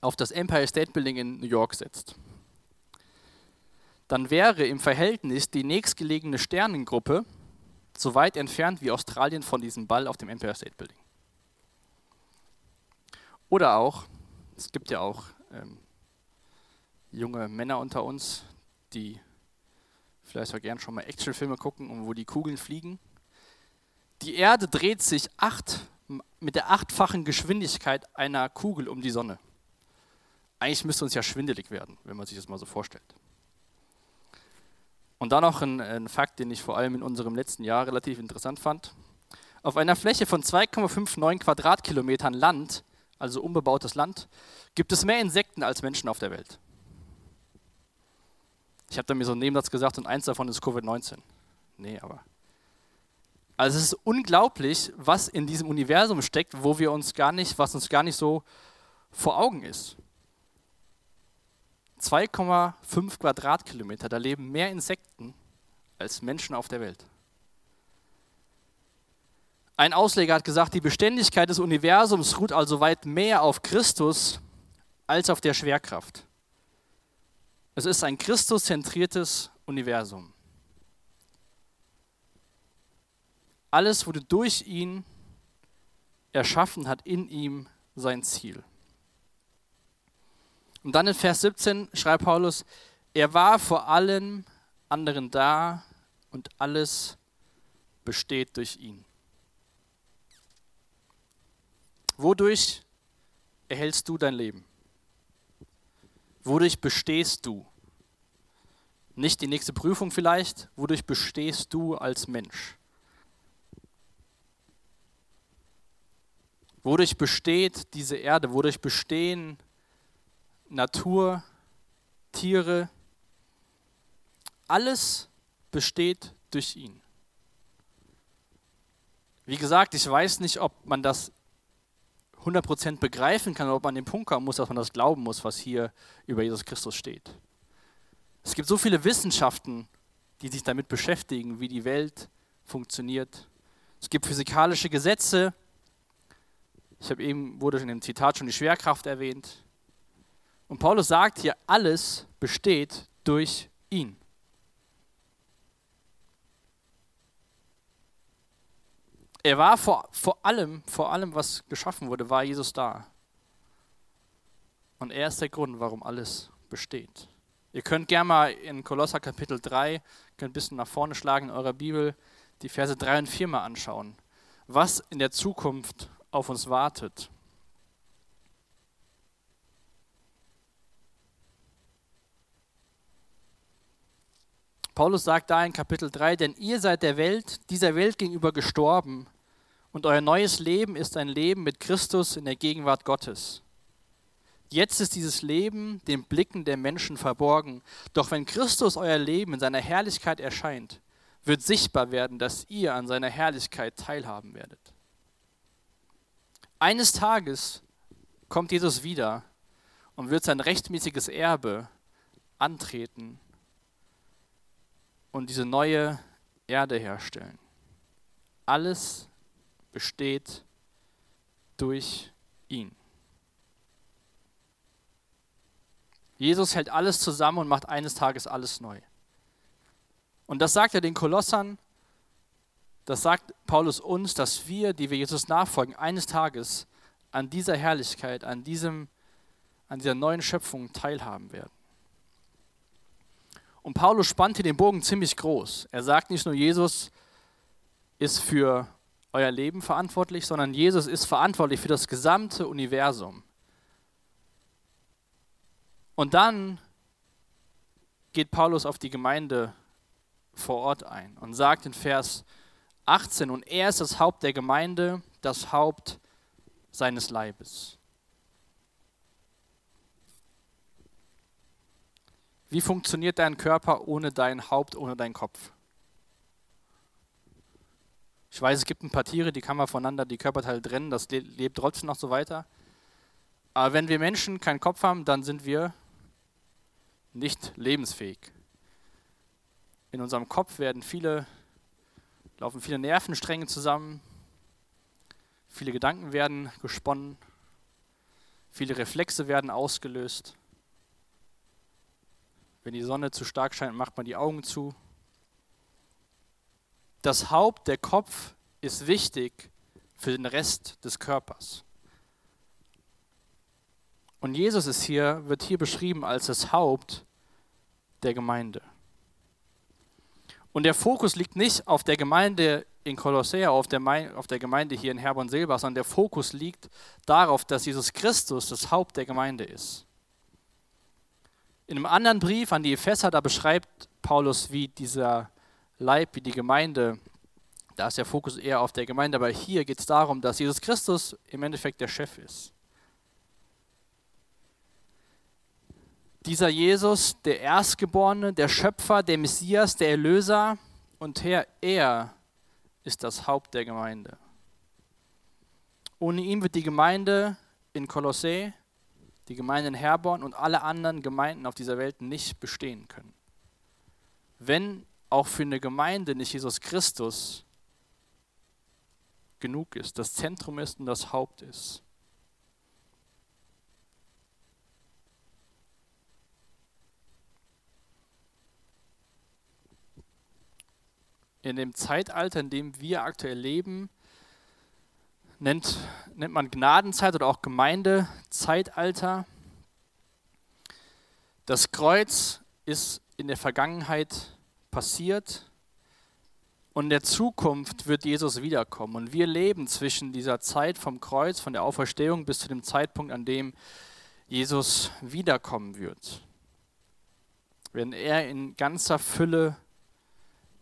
auf 0.01 0.17
das 0.17 0.31
Empire 0.31 0.67
State 0.67 0.93
Building 0.93 1.17
in 1.17 1.41
New 1.41 1.47
York 1.47 1.75
setzt, 1.75 2.15
dann 4.11 4.29
wäre 4.29 4.67
im 4.67 4.81
Verhältnis 4.81 5.51
die 5.51 5.63
nächstgelegene 5.63 6.37
Sternengruppe 6.37 7.25
so 7.97 8.17
weit 8.17 8.37
entfernt 8.37 8.83
wie 8.83 8.91
Australien 8.91 9.45
von 9.45 9.61
diesem 9.61 9.87
Ball 9.87 10.09
auf 10.09 10.17
dem 10.17 10.29
Empire 10.29 10.53
State 10.53 10.75
Building. 10.77 10.97
Oder 13.49 13.77
auch, 13.77 14.07
es 14.57 14.73
gibt 14.73 14.91
ja 14.91 14.99
auch 14.99 15.27
ähm, 15.53 15.79
junge 17.13 17.47
Männer 17.47 17.79
unter 17.79 18.03
uns, 18.03 18.43
die 18.95 19.21
vielleicht 20.25 20.57
auch 20.57 20.61
gern 20.61 20.81
schon 20.81 20.95
mal 20.95 21.03
Actionfilme 21.03 21.57
gucken, 21.57 22.05
wo 22.05 22.13
die 22.13 22.25
Kugeln 22.25 22.57
fliegen. 22.57 22.99
Die 24.23 24.35
Erde 24.35 24.67
dreht 24.67 25.03
sich 25.03 25.29
acht, 25.37 25.87
mit 26.41 26.57
der 26.57 26.69
achtfachen 26.69 27.25
Geschwindigkeit 27.25 28.05
einer 28.17 28.49
Kugel 28.49 28.89
um 28.89 29.03
die 29.03 29.11
Sonne. 29.11 29.39
Eigentlich 30.59 30.85
müsste 30.85 31.05
uns 31.05 31.15
ja 31.15 31.23
schwindelig 31.23 31.71
werden, 31.71 31.97
wenn 32.03 32.17
man 32.17 32.27
sich 32.27 32.37
das 32.37 32.49
mal 32.49 32.59
so 32.59 32.67
vorstellt. 32.67 33.15
Und 35.21 35.33
dann 35.33 35.43
noch 35.43 35.61
ein, 35.61 35.83
ein 35.83 36.09
Fakt, 36.09 36.39
den 36.39 36.51
ich 36.51 36.63
vor 36.63 36.79
allem 36.79 36.95
in 36.95 37.03
unserem 37.03 37.35
letzten 37.35 37.63
Jahr 37.63 37.87
relativ 37.87 38.19
interessant 38.19 38.59
fand. 38.59 38.95
Auf 39.63 39.77
einer 39.77 39.95
Fläche 39.95 40.25
von 40.25 40.43
2,59 40.43 41.41
Quadratkilometern 41.41 42.33
Land, 42.33 42.85
also 43.19 43.43
unbebautes 43.43 43.95
Land, 43.95 44.29
gibt 44.75 44.93
es 44.93 45.05
mehr 45.05 45.21
Insekten 45.21 45.63
als 45.63 45.83
Menschen 45.83 46.09
auf 46.09 46.19
der 46.19 46.31
Welt. 46.31 46.59
Ich 48.89 48.97
habe 48.97 49.05
da 49.05 49.15
mir 49.15 49.27
so 49.27 49.33
einen 49.33 49.41
Nebensatz 49.41 49.71
gesagt 49.71 49.99
und 49.99 50.07
eins 50.07 50.25
davon 50.25 50.49
ist 50.49 50.63
Covid-19. 50.63 51.19
Nee, 51.77 52.01
aber. 52.01 52.23
Also 53.59 53.77
es 53.77 53.85
ist 53.85 53.99
unglaublich, 54.05 54.91
was 54.97 55.29
in 55.29 55.47
diesem 55.47 55.69
Universum 55.69 56.23
steckt, 56.23 56.63
wo 56.63 56.79
wir 56.79 56.91
uns 56.93 57.13
gar 57.13 57.31
nicht, 57.31 57.59
was 57.59 57.75
uns 57.75 57.91
gar 57.91 58.03
nicht 58.03 58.17
so 58.17 58.43
vor 59.13 59.39
Augen 59.39 59.65
ist. 59.65 59.97
2,5 62.01 63.19
Quadratkilometer, 63.19 64.09
da 64.09 64.17
leben 64.17 64.51
mehr 64.51 64.71
Insekten 64.71 65.35
als 65.99 66.23
Menschen 66.23 66.55
auf 66.55 66.69
der 66.69 66.81
Welt. 66.81 67.05
Ein 69.77 69.93
Ausleger 69.93 70.35
hat 70.35 70.45
gesagt, 70.45 70.75
die 70.75 70.81
Beständigkeit 70.81 71.49
des 71.49 71.59
Universums 71.59 72.39
ruht 72.39 72.53
also 72.53 72.81
weit 72.81 73.07
mehr 73.07 73.43
auf 73.43 73.63
Christus 73.63 74.41
als 75.07 75.31
auf 75.31 75.41
der 75.41 75.55
Schwerkraft. 75.55 76.27
Es 77.75 77.87
ist 77.87 78.05
ein 78.05 78.19
Christuszentriertes 78.19 79.51
Universum. 79.65 80.33
Alles 83.71 84.07
wurde 84.07 84.21
durch 84.21 84.67
ihn 84.67 85.05
erschaffen, 86.33 86.89
hat 86.89 87.03
in 87.07 87.29
ihm 87.29 87.67
sein 87.95 88.23
Ziel. 88.23 88.63
Und 90.83 90.93
dann 90.93 91.07
in 91.07 91.15
Vers 91.15 91.43
17 91.43 91.89
schreibt 91.93 92.25
Paulus, 92.25 92.65
er 93.13 93.35
war 93.35 93.59
vor 93.59 93.89
allen 93.89 94.47
anderen 94.89 95.31
da 95.31 95.85
und 96.31 96.49
alles 96.59 97.19
besteht 98.05 98.57
durch 98.57 98.77
ihn. 98.77 99.05
Wodurch 102.17 102.83
erhältst 103.69 104.09
du 104.09 104.19
dein 104.19 104.35
Leben? 104.35 104.65
Wodurch 106.43 106.81
bestehst 106.81 107.45
du? 107.47 107.67
Nicht 109.15 109.41
die 109.41 109.47
nächste 109.47 109.73
Prüfung 109.73 110.11
vielleicht, 110.11 110.69
wodurch 110.77 111.05
bestehst 111.05 111.73
du 111.75 111.95
als 111.95 112.27
Mensch? 112.27 112.77
Wodurch 116.83 117.17
besteht 117.17 117.93
diese 117.93 118.17
Erde? 118.17 118.53
Wodurch 118.53 118.81
bestehen 118.81 119.59
Natur, 120.71 121.43
Tiere? 122.33 122.89
Alles 124.69 125.29
besteht 125.71 126.33
durch 126.51 126.77
ihn. 126.77 127.03
Wie 129.47 129.57
gesagt, 129.57 129.95
ich 129.95 130.09
weiß 130.09 130.41
nicht, 130.41 130.61
ob 130.61 130.87
man 130.87 131.03
das 131.03 131.33
100% 132.45 132.99
begreifen 132.99 133.53
kann, 133.53 133.69
ob 133.69 133.83
man 133.83 133.91
an 133.91 133.95
den 133.97 134.05
Punkt 134.05 134.27
kommen 134.27 134.45
muss, 134.45 134.57
dass 134.57 134.69
man 134.69 134.77
das 134.77 134.93
glauben 134.93 135.23
muss, 135.23 135.45
was 135.45 135.59
hier 135.59 135.93
über 136.27 136.43
Jesus 136.43 136.65
Christus 136.65 136.95
steht. 136.95 137.37
Es 138.45 138.55
gibt 138.55 138.69
so 138.69 138.79
viele 138.79 139.03
Wissenschaften, 139.03 139.89
die 140.41 140.49
sich 140.49 140.63
damit 140.63 140.89
beschäftigen, 140.89 141.61
wie 141.61 141.69
die 141.69 141.85
Welt 141.85 142.29
funktioniert. 142.65 143.49
Es 144.01 144.09
gibt 144.09 144.25
physikalische 144.25 144.89
Gesetze. 144.89 145.53
Ich 147.01 147.11
habe 147.11 147.23
eben, 147.23 147.61
wurde 147.61 147.79
in 147.79 147.89
dem 147.89 148.01
Zitat 148.01 148.39
schon 148.39 148.47
die 148.47 148.53
Schwerkraft 148.53 149.07
erwähnt. 149.07 149.65
Und 150.71 150.79
Paulus 150.79 151.09
sagt 151.09 151.41
hier, 151.41 151.57
alles 151.67 152.29
besteht 152.39 153.09
durch 153.25 153.69
ihn. 153.91 154.17
Er 159.43 159.59
war 159.59 159.77
vor, 159.77 160.09
vor 160.13 160.39
allem, 160.47 160.85
vor 160.85 161.13
allem, 161.13 161.35
was 161.35 161.65
geschaffen 161.69 162.09
wurde, 162.09 162.31
war 162.31 162.45
Jesus 162.45 162.73
da. 162.73 163.05
Und 165.01 165.11
er 165.11 165.27
ist 165.27 165.41
der 165.41 165.49
Grund, 165.49 165.81
warum 165.81 166.05
alles 166.05 166.51
besteht. 166.69 167.27
Ihr 167.73 167.83
könnt 167.83 168.07
gerne 168.07 168.29
mal 168.29 168.53
in 168.53 168.85
Kolosser 168.85 169.19
Kapitel 169.19 169.59
3, 169.59 170.01
könnt 170.37 170.51
ein 170.51 170.53
bisschen 170.53 170.77
nach 170.77 170.87
vorne 170.87 171.17
schlagen 171.17 171.49
in 171.49 171.55
eurer 171.55 171.73
Bibel, 171.73 172.15
die 172.63 172.69
Verse 172.69 172.97
3 172.97 173.19
und 173.19 173.27
4 173.27 173.49
mal 173.49 173.65
anschauen, 173.65 174.15
was 174.69 175.01
in 175.11 175.19
der 175.19 175.33
Zukunft 175.33 176.09
auf 176.31 176.49
uns 176.49 176.71
wartet. 176.71 177.29
Paulus 185.01 185.25
sagt 185.25 185.49
da 185.49 185.65
in 185.65 185.73
Kapitel 185.73 186.11
3, 186.11 186.37
denn 186.37 186.55
ihr 186.59 186.79
seid 186.79 187.03
der 187.03 187.17
Welt, 187.17 187.71
dieser 187.71 187.95
Welt 187.95 188.19
gegenüber 188.19 188.53
gestorben 188.53 189.27
und 189.93 190.05
euer 190.05 190.21
neues 190.21 190.59
Leben 190.59 190.95
ist 190.95 191.17
ein 191.17 191.29
Leben 191.29 191.63
mit 191.63 191.81
Christus 191.81 192.37
in 192.37 192.45
der 192.45 192.55
Gegenwart 192.55 193.07
Gottes. 193.07 193.63
Jetzt 194.69 195.01
ist 195.01 195.15
dieses 195.15 195.41
Leben 195.41 196.03
den 196.07 196.25
Blicken 196.25 196.67
der 196.67 196.77
Menschen 196.77 197.17
verborgen, 197.17 197.81
doch 198.13 198.31
wenn 198.31 198.45
Christus 198.45 198.99
euer 198.99 199.17
Leben 199.17 199.55
in 199.55 199.61
seiner 199.61 199.81
Herrlichkeit 199.81 200.39
erscheint, 200.39 201.01
wird 201.45 201.63
sichtbar 201.63 202.11
werden, 202.11 202.39
dass 202.39 202.67
ihr 202.69 202.95
an 202.95 203.07
seiner 203.07 203.31
Herrlichkeit 203.31 203.97
teilhaben 203.97 204.53
werdet. 204.53 204.93
Eines 206.79 207.13
Tages 207.13 207.81
kommt 208.51 208.71
Jesus 208.71 209.03
wieder 209.03 209.45
und 210.15 210.29
wird 210.29 210.45
sein 210.45 210.61
rechtmäßiges 210.61 211.29
Erbe 211.29 211.89
antreten 212.59 213.41
und 215.33 215.49
diese 215.49 215.65
neue 215.65 216.19
Erde 216.67 216.99
herstellen. 216.99 217.59
Alles 218.67 219.29
besteht 219.93 220.65
durch 221.77 222.31
ihn. 222.69 222.95
Jesus 226.37 226.75
hält 226.75 226.89
alles 226.89 227.21
zusammen 227.21 227.59
und 227.59 227.69
macht 227.69 227.89
eines 227.89 228.15
Tages 228.15 228.47
alles 228.47 228.81
neu. 228.81 229.01
Und 230.47 230.61
das 230.61 230.73
sagt 230.73 230.95
er 230.95 231.01
den 231.01 231.15
Kolossern, 231.15 231.79
das 233.05 233.23
sagt 233.23 233.53
Paulus 233.67 234.01
uns, 234.01 234.35
dass 234.35 234.67
wir, 234.67 234.93
die 234.93 235.11
wir 235.11 235.19
Jesus 235.19 235.49
nachfolgen, 235.49 235.95
eines 235.97 236.27
Tages 236.27 236.87
an 237.31 237.51
dieser 237.51 237.77
Herrlichkeit, 237.77 238.45
an, 238.45 238.65
diesem, 238.65 239.09
an 239.89 239.99
dieser 239.99 240.15
neuen 240.15 240.43
Schöpfung 240.43 240.93
teilhaben 240.93 241.53
werden. 241.53 241.71
Und 243.83 243.95
Paulus 243.95 244.27
spannt 244.27 244.57
hier 244.57 244.65
den 244.65 244.77
Bogen 244.77 245.03
ziemlich 245.03 245.37
groß. 245.37 245.89
Er 245.91 246.03
sagt 246.03 246.31
nicht 246.31 246.45
nur, 246.45 246.55
Jesus 246.55 247.11
ist 248.19 248.41
für 248.41 248.87
euer 249.33 249.51
Leben 249.51 249.81
verantwortlich, 249.81 250.47
sondern 250.47 250.75
Jesus 250.75 251.07
ist 251.07 251.25
verantwortlich 251.25 251.81
für 251.81 251.89
das 251.89 252.09
gesamte 252.09 252.67
Universum. 252.67 253.43
Und 256.15 256.35
dann 256.35 256.79
geht 258.33 258.51
Paulus 258.51 258.85
auf 258.85 258.99
die 258.99 259.11
Gemeinde 259.11 259.73
vor 260.53 260.77
Ort 260.77 261.05
ein 261.05 261.37
und 261.39 261.55
sagt 261.55 261.87
in 261.87 261.95
Vers 261.95 262.45
18, 263.07 263.51
und 263.51 263.67
er 263.67 263.89
ist 263.89 264.01
das 264.01 264.19
Haupt 264.19 264.43
der 264.43 264.53
Gemeinde, 264.53 265.23
das 265.41 265.73
Haupt 265.73 266.21
seines 266.91 267.31
Leibes. 267.31 268.00
Wie 272.71 272.81
funktioniert 272.81 273.41
dein 273.41 273.57
Körper 273.57 274.07
ohne 274.07 274.31
dein 274.31 274.71
Haupt, 274.71 274.95
ohne 274.95 275.17
deinen 275.17 275.33
Kopf? 275.33 275.73
Ich 278.53 278.63
weiß, 278.63 278.79
es 278.79 278.85
gibt 278.85 279.03
ein 279.03 279.11
paar 279.11 279.25
Tiere, 279.25 279.53
die 279.53 279.61
kann 279.61 279.77
man 279.77 279.89
voneinander 279.89 280.25
die 280.25 280.39
Körperteile 280.39 280.81
trennen, 280.81 281.11
das 281.11 281.29
lebt 281.31 281.77
trotzdem 281.77 282.07
noch 282.07 282.17
so 282.17 282.31
weiter. 282.31 282.67
Aber 283.75 283.93
wenn 283.93 284.07
wir 284.07 284.21
Menschen 284.21 284.61
keinen 284.61 284.79
Kopf 284.79 285.03
haben, 285.03 285.25
dann 285.25 285.43
sind 285.43 285.65
wir 285.65 285.93
nicht 287.33 287.73
lebensfähig. 287.77 288.39
In 290.13 290.21
unserem 290.21 290.49
Kopf 290.49 290.79
werden 290.79 291.03
viele, 291.03 291.47
laufen 292.59 292.81
viele 292.81 292.99
Nervenstränge 292.99 293.67
zusammen, 293.67 294.21
viele 295.69 295.91
Gedanken 295.91 296.33
werden 296.33 296.71
gesponnen, 296.83 297.37
viele 298.71 298.97
Reflexe 298.97 299.49
werden 299.49 299.71
ausgelöst. 299.71 300.57
Wenn 302.83 302.95
die 302.95 303.03
Sonne 303.03 303.31
zu 303.31 303.45
stark 303.45 303.75
scheint, 303.75 303.95
macht 303.95 304.17
man 304.17 304.25
die 304.25 304.37
Augen 304.37 304.63
zu. 304.63 304.95
Das 307.23 307.51
Haupt, 307.51 307.89
der 307.89 307.99
Kopf, 307.99 308.55
ist 308.81 309.07
wichtig 309.07 309.71
für 310.17 310.33
den 310.33 310.47
Rest 310.47 311.05
des 311.05 311.19
Körpers. 311.19 311.85
Und 314.41 314.55
Jesus 314.55 314.87
ist 314.87 315.03
hier, 315.03 315.47
wird 315.47 315.63
hier 315.63 315.77
beschrieben 315.77 316.25
als 316.25 316.47
das 316.47 316.73
Haupt 316.73 317.27
der 318.23 318.33
Gemeinde. 318.33 318.81
Und 320.73 320.85
der 320.85 320.95
Fokus 320.95 321.37
liegt 321.37 321.57
nicht 321.57 321.87
auf 321.87 322.05
der 322.05 322.17
Gemeinde 322.17 322.87
in 323.05 323.17
Kolossea, 323.17 323.71
auf 323.71 323.87
der, 323.87 324.01
auf 324.37 324.47
der 324.47 324.59
Gemeinde 324.59 324.95
hier 324.95 325.11
in 325.11 325.19
Herborn-Silber, 325.19 325.79
sondern 325.79 325.97
der 325.97 326.05
Fokus 326.05 326.53
liegt 326.53 326.89
darauf, 327.27 327.65
dass 327.65 327.85
Jesus 327.85 328.13
Christus 328.13 328.69
das 328.69 328.91
Haupt 328.91 329.17
der 329.17 329.27
Gemeinde 329.27 329.65
ist. 329.65 330.07
In 331.91 331.97
einem 331.97 332.07
anderen 332.07 332.39
Brief 332.39 332.73
an 332.73 332.85
die 332.85 332.93
Epheser, 332.93 333.33
da 333.33 333.41
beschreibt 333.41 334.09
Paulus, 334.23 334.71
wie 334.71 334.87
dieser 334.87 335.51
Leib, 335.99 336.37
wie 336.37 336.41
die 336.41 336.53
Gemeinde, 336.53 337.19
da 337.97 338.07
ist 338.07 338.17
der 338.17 338.25
Fokus 338.25 338.57
eher 338.57 338.81
auf 338.81 338.93
der 338.93 339.05
Gemeinde, 339.05 339.37
aber 339.37 339.49
hier 339.49 339.85
geht 339.85 339.99
es 339.99 340.07
darum, 340.07 340.41
dass 340.41 340.61
Jesus 340.61 340.81
Christus 340.81 341.37
im 341.49 341.65
Endeffekt 341.65 342.01
der 342.01 342.09
Chef 342.09 342.39
ist. 342.39 342.73
dieser 346.47 346.69
Jesus, 346.69 347.41
der 347.43 347.61
Erstgeborene, 347.61 348.53
der 348.53 348.69
Schöpfer, 348.69 349.23
der 349.23 349.39
Messias, 349.39 349.95
der 349.97 350.11
Erlöser 350.11 350.79
und 351.19 351.45
Herr, 351.45 351.67
er 351.81 352.35
ist 353.05 353.23
das 353.23 353.47
Haupt 353.47 353.75
der 353.75 353.85
Gemeinde. 353.85 354.39
Ohne 356.19 356.43
ihn 356.43 356.63
wird 356.63 356.75
die 356.75 356.83
Gemeinde 356.83 357.57
in 357.93 358.07
Kolossä, 358.07 358.73
die 359.49 359.55
Gemeinde 359.55 359.89
in 359.89 359.95
Herborn 359.95 360.43
und 360.43 360.55
alle 360.55 360.83
anderen 360.83 361.23
Gemeinden 361.23 361.67
auf 361.67 361.75
dieser 361.75 361.99
Welt 361.99 362.21
nicht 362.23 362.61
bestehen 362.61 363.09
können. 363.09 363.33
Wenn 364.59 365.07
auch 365.29 365.47
für 365.47 365.63
eine 365.63 365.81
Gemeinde 365.81 366.35
nicht 366.35 366.53
Jesus 366.53 366.81
Christus 366.81 367.65
genug 369.59 369.97
ist, 369.97 370.19
das 370.19 370.35
Zentrum 370.35 370.79
ist 370.79 371.01
und 371.01 371.07
das 371.07 371.33
Haupt 371.33 371.63
ist. 371.63 372.03
in 381.63 381.77
dem 381.77 381.95
Zeitalter, 381.95 382.61
in 382.61 382.71
dem 382.71 383.01
wir 383.01 383.23
aktuell 383.23 383.59
leben, 383.59 384.09
nennt, 385.61 385.99
nennt 386.35 386.53
man 386.53 386.71
Gnadenzeit 386.71 387.35
oder 387.35 387.47
auch 387.47 387.63
Gemeindezeitalter. 387.63 389.47
Das 391.67 391.93
Kreuz 391.93 392.61
ist 392.87 393.23
in 393.37 393.47
der 393.47 393.57
Vergangenheit 393.57 394.59
passiert 394.91 395.71
und 396.93 397.05
in 397.05 397.11
der 397.11 397.23
Zukunft 397.23 398.09
wird 398.09 398.25
Jesus 398.25 398.63
wiederkommen. 398.63 399.15
Und 399.15 399.33
wir 399.33 399.47
leben 399.47 399.87
zwischen 399.87 400.33
dieser 400.33 400.61
Zeit 400.61 400.99
vom 400.99 401.21
Kreuz, 401.21 401.61
von 401.61 401.73
der 401.73 401.85
Auferstehung 401.85 402.45
bis 402.45 402.59
zu 402.59 402.69
dem 402.69 402.83
Zeitpunkt, 402.83 403.33
an 403.33 403.45
dem 403.45 403.73
Jesus 404.49 405.13
wiederkommen 405.21 405.97
wird. 405.99 406.43
Wenn 407.93 408.13
er 408.13 408.49
in 408.49 408.77
ganzer 408.77 409.19
Fülle 409.19 409.77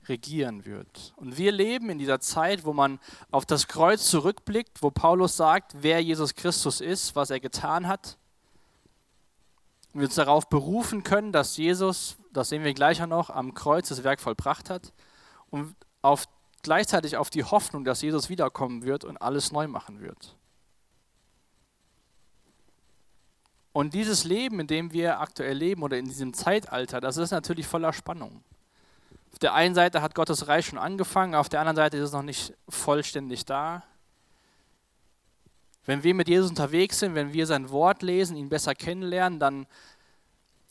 regieren 0.08 0.64
wird. 0.64 1.12
Und 1.16 1.36
wir 1.36 1.52
leben 1.52 1.90
in 1.90 1.98
dieser 1.98 2.20
Zeit, 2.20 2.64
wo 2.64 2.72
man 2.72 2.98
auf 3.30 3.46
das 3.46 3.68
Kreuz 3.68 4.08
zurückblickt, 4.08 4.82
wo 4.82 4.90
Paulus 4.90 5.36
sagt, 5.36 5.74
wer 5.80 6.02
Jesus 6.02 6.34
Christus 6.34 6.80
ist, 6.80 7.16
was 7.16 7.30
er 7.30 7.40
getan 7.40 7.86
hat. 7.86 8.18
Und 9.92 10.00
wir 10.00 10.06
uns 10.06 10.14
darauf 10.16 10.48
berufen 10.48 11.02
können, 11.02 11.32
dass 11.32 11.56
Jesus, 11.56 12.16
das 12.32 12.50
sehen 12.50 12.64
wir 12.64 12.74
gleich 12.74 13.04
noch, 13.06 13.30
am 13.30 13.54
Kreuz 13.54 13.88
das 13.88 14.04
Werk 14.04 14.20
vollbracht 14.20 14.70
hat. 14.70 14.92
Und 15.50 15.74
auf, 16.02 16.26
gleichzeitig 16.62 17.16
auf 17.16 17.30
die 17.30 17.44
Hoffnung, 17.44 17.84
dass 17.84 18.02
Jesus 18.02 18.28
wiederkommen 18.28 18.82
wird 18.82 19.04
und 19.04 19.16
alles 19.16 19.52
neu 19.52 19.68
machen 19.68 20.00
wird. 20.00 20.36
Und 23.72 23.94
dieses 23.94 24.24
Leben, 24.24 24.60
in 24.60 24.66
dem 24.66 24.92
wir 24.92 25.20
aktuell 25.20 25.56
leben 25.56 25.82
oder 25.82 25.98
in 25.98 26.06
diesem 26.06 26.34
Zeitalter, 26.34 27.00
das 27.00 27.16
ist 27.16 27.30
natürlich 27.30 27.66
voller 27.66 27.92
Spannung. 27.92 28.42
Auf 29.38 29.40
der 29.40 29.54
einen 29.54 29.76
Seite 29.76 30.02
hat 30.02 30.16
Gottes 30.16 30.48
Reich 30.48 30.66
schon 30.66 30.80
angefangen, 30.80 31.36
auf 31.36 31.48
der 31.48 31.60
anderen 31.60 31.76
Seite 31.76 31.96
ist 31.96 32.06
es 32.06 32.12
noch 32.12 32.24
nicht 32.24 32.54
vollständig 32.68 33.44
da. 33.46 33.84
Wenn 35.84 36.02
wir 36.02 36.12
mit 36.12 36.26
Jesus 36.26 36.50
unterwegs 36.50 36.98
sind, 36.98 37.14
wenn 37.14 37.32
wir 37.32 37.46
sein 37.46 37.70
Wort 37.70 38.02
lesen, 38.02 38.36
ihn 38.36 38.48
besser 38.48 38.74
kennenlernen, 38.74 39.38
dann 39.38 39.68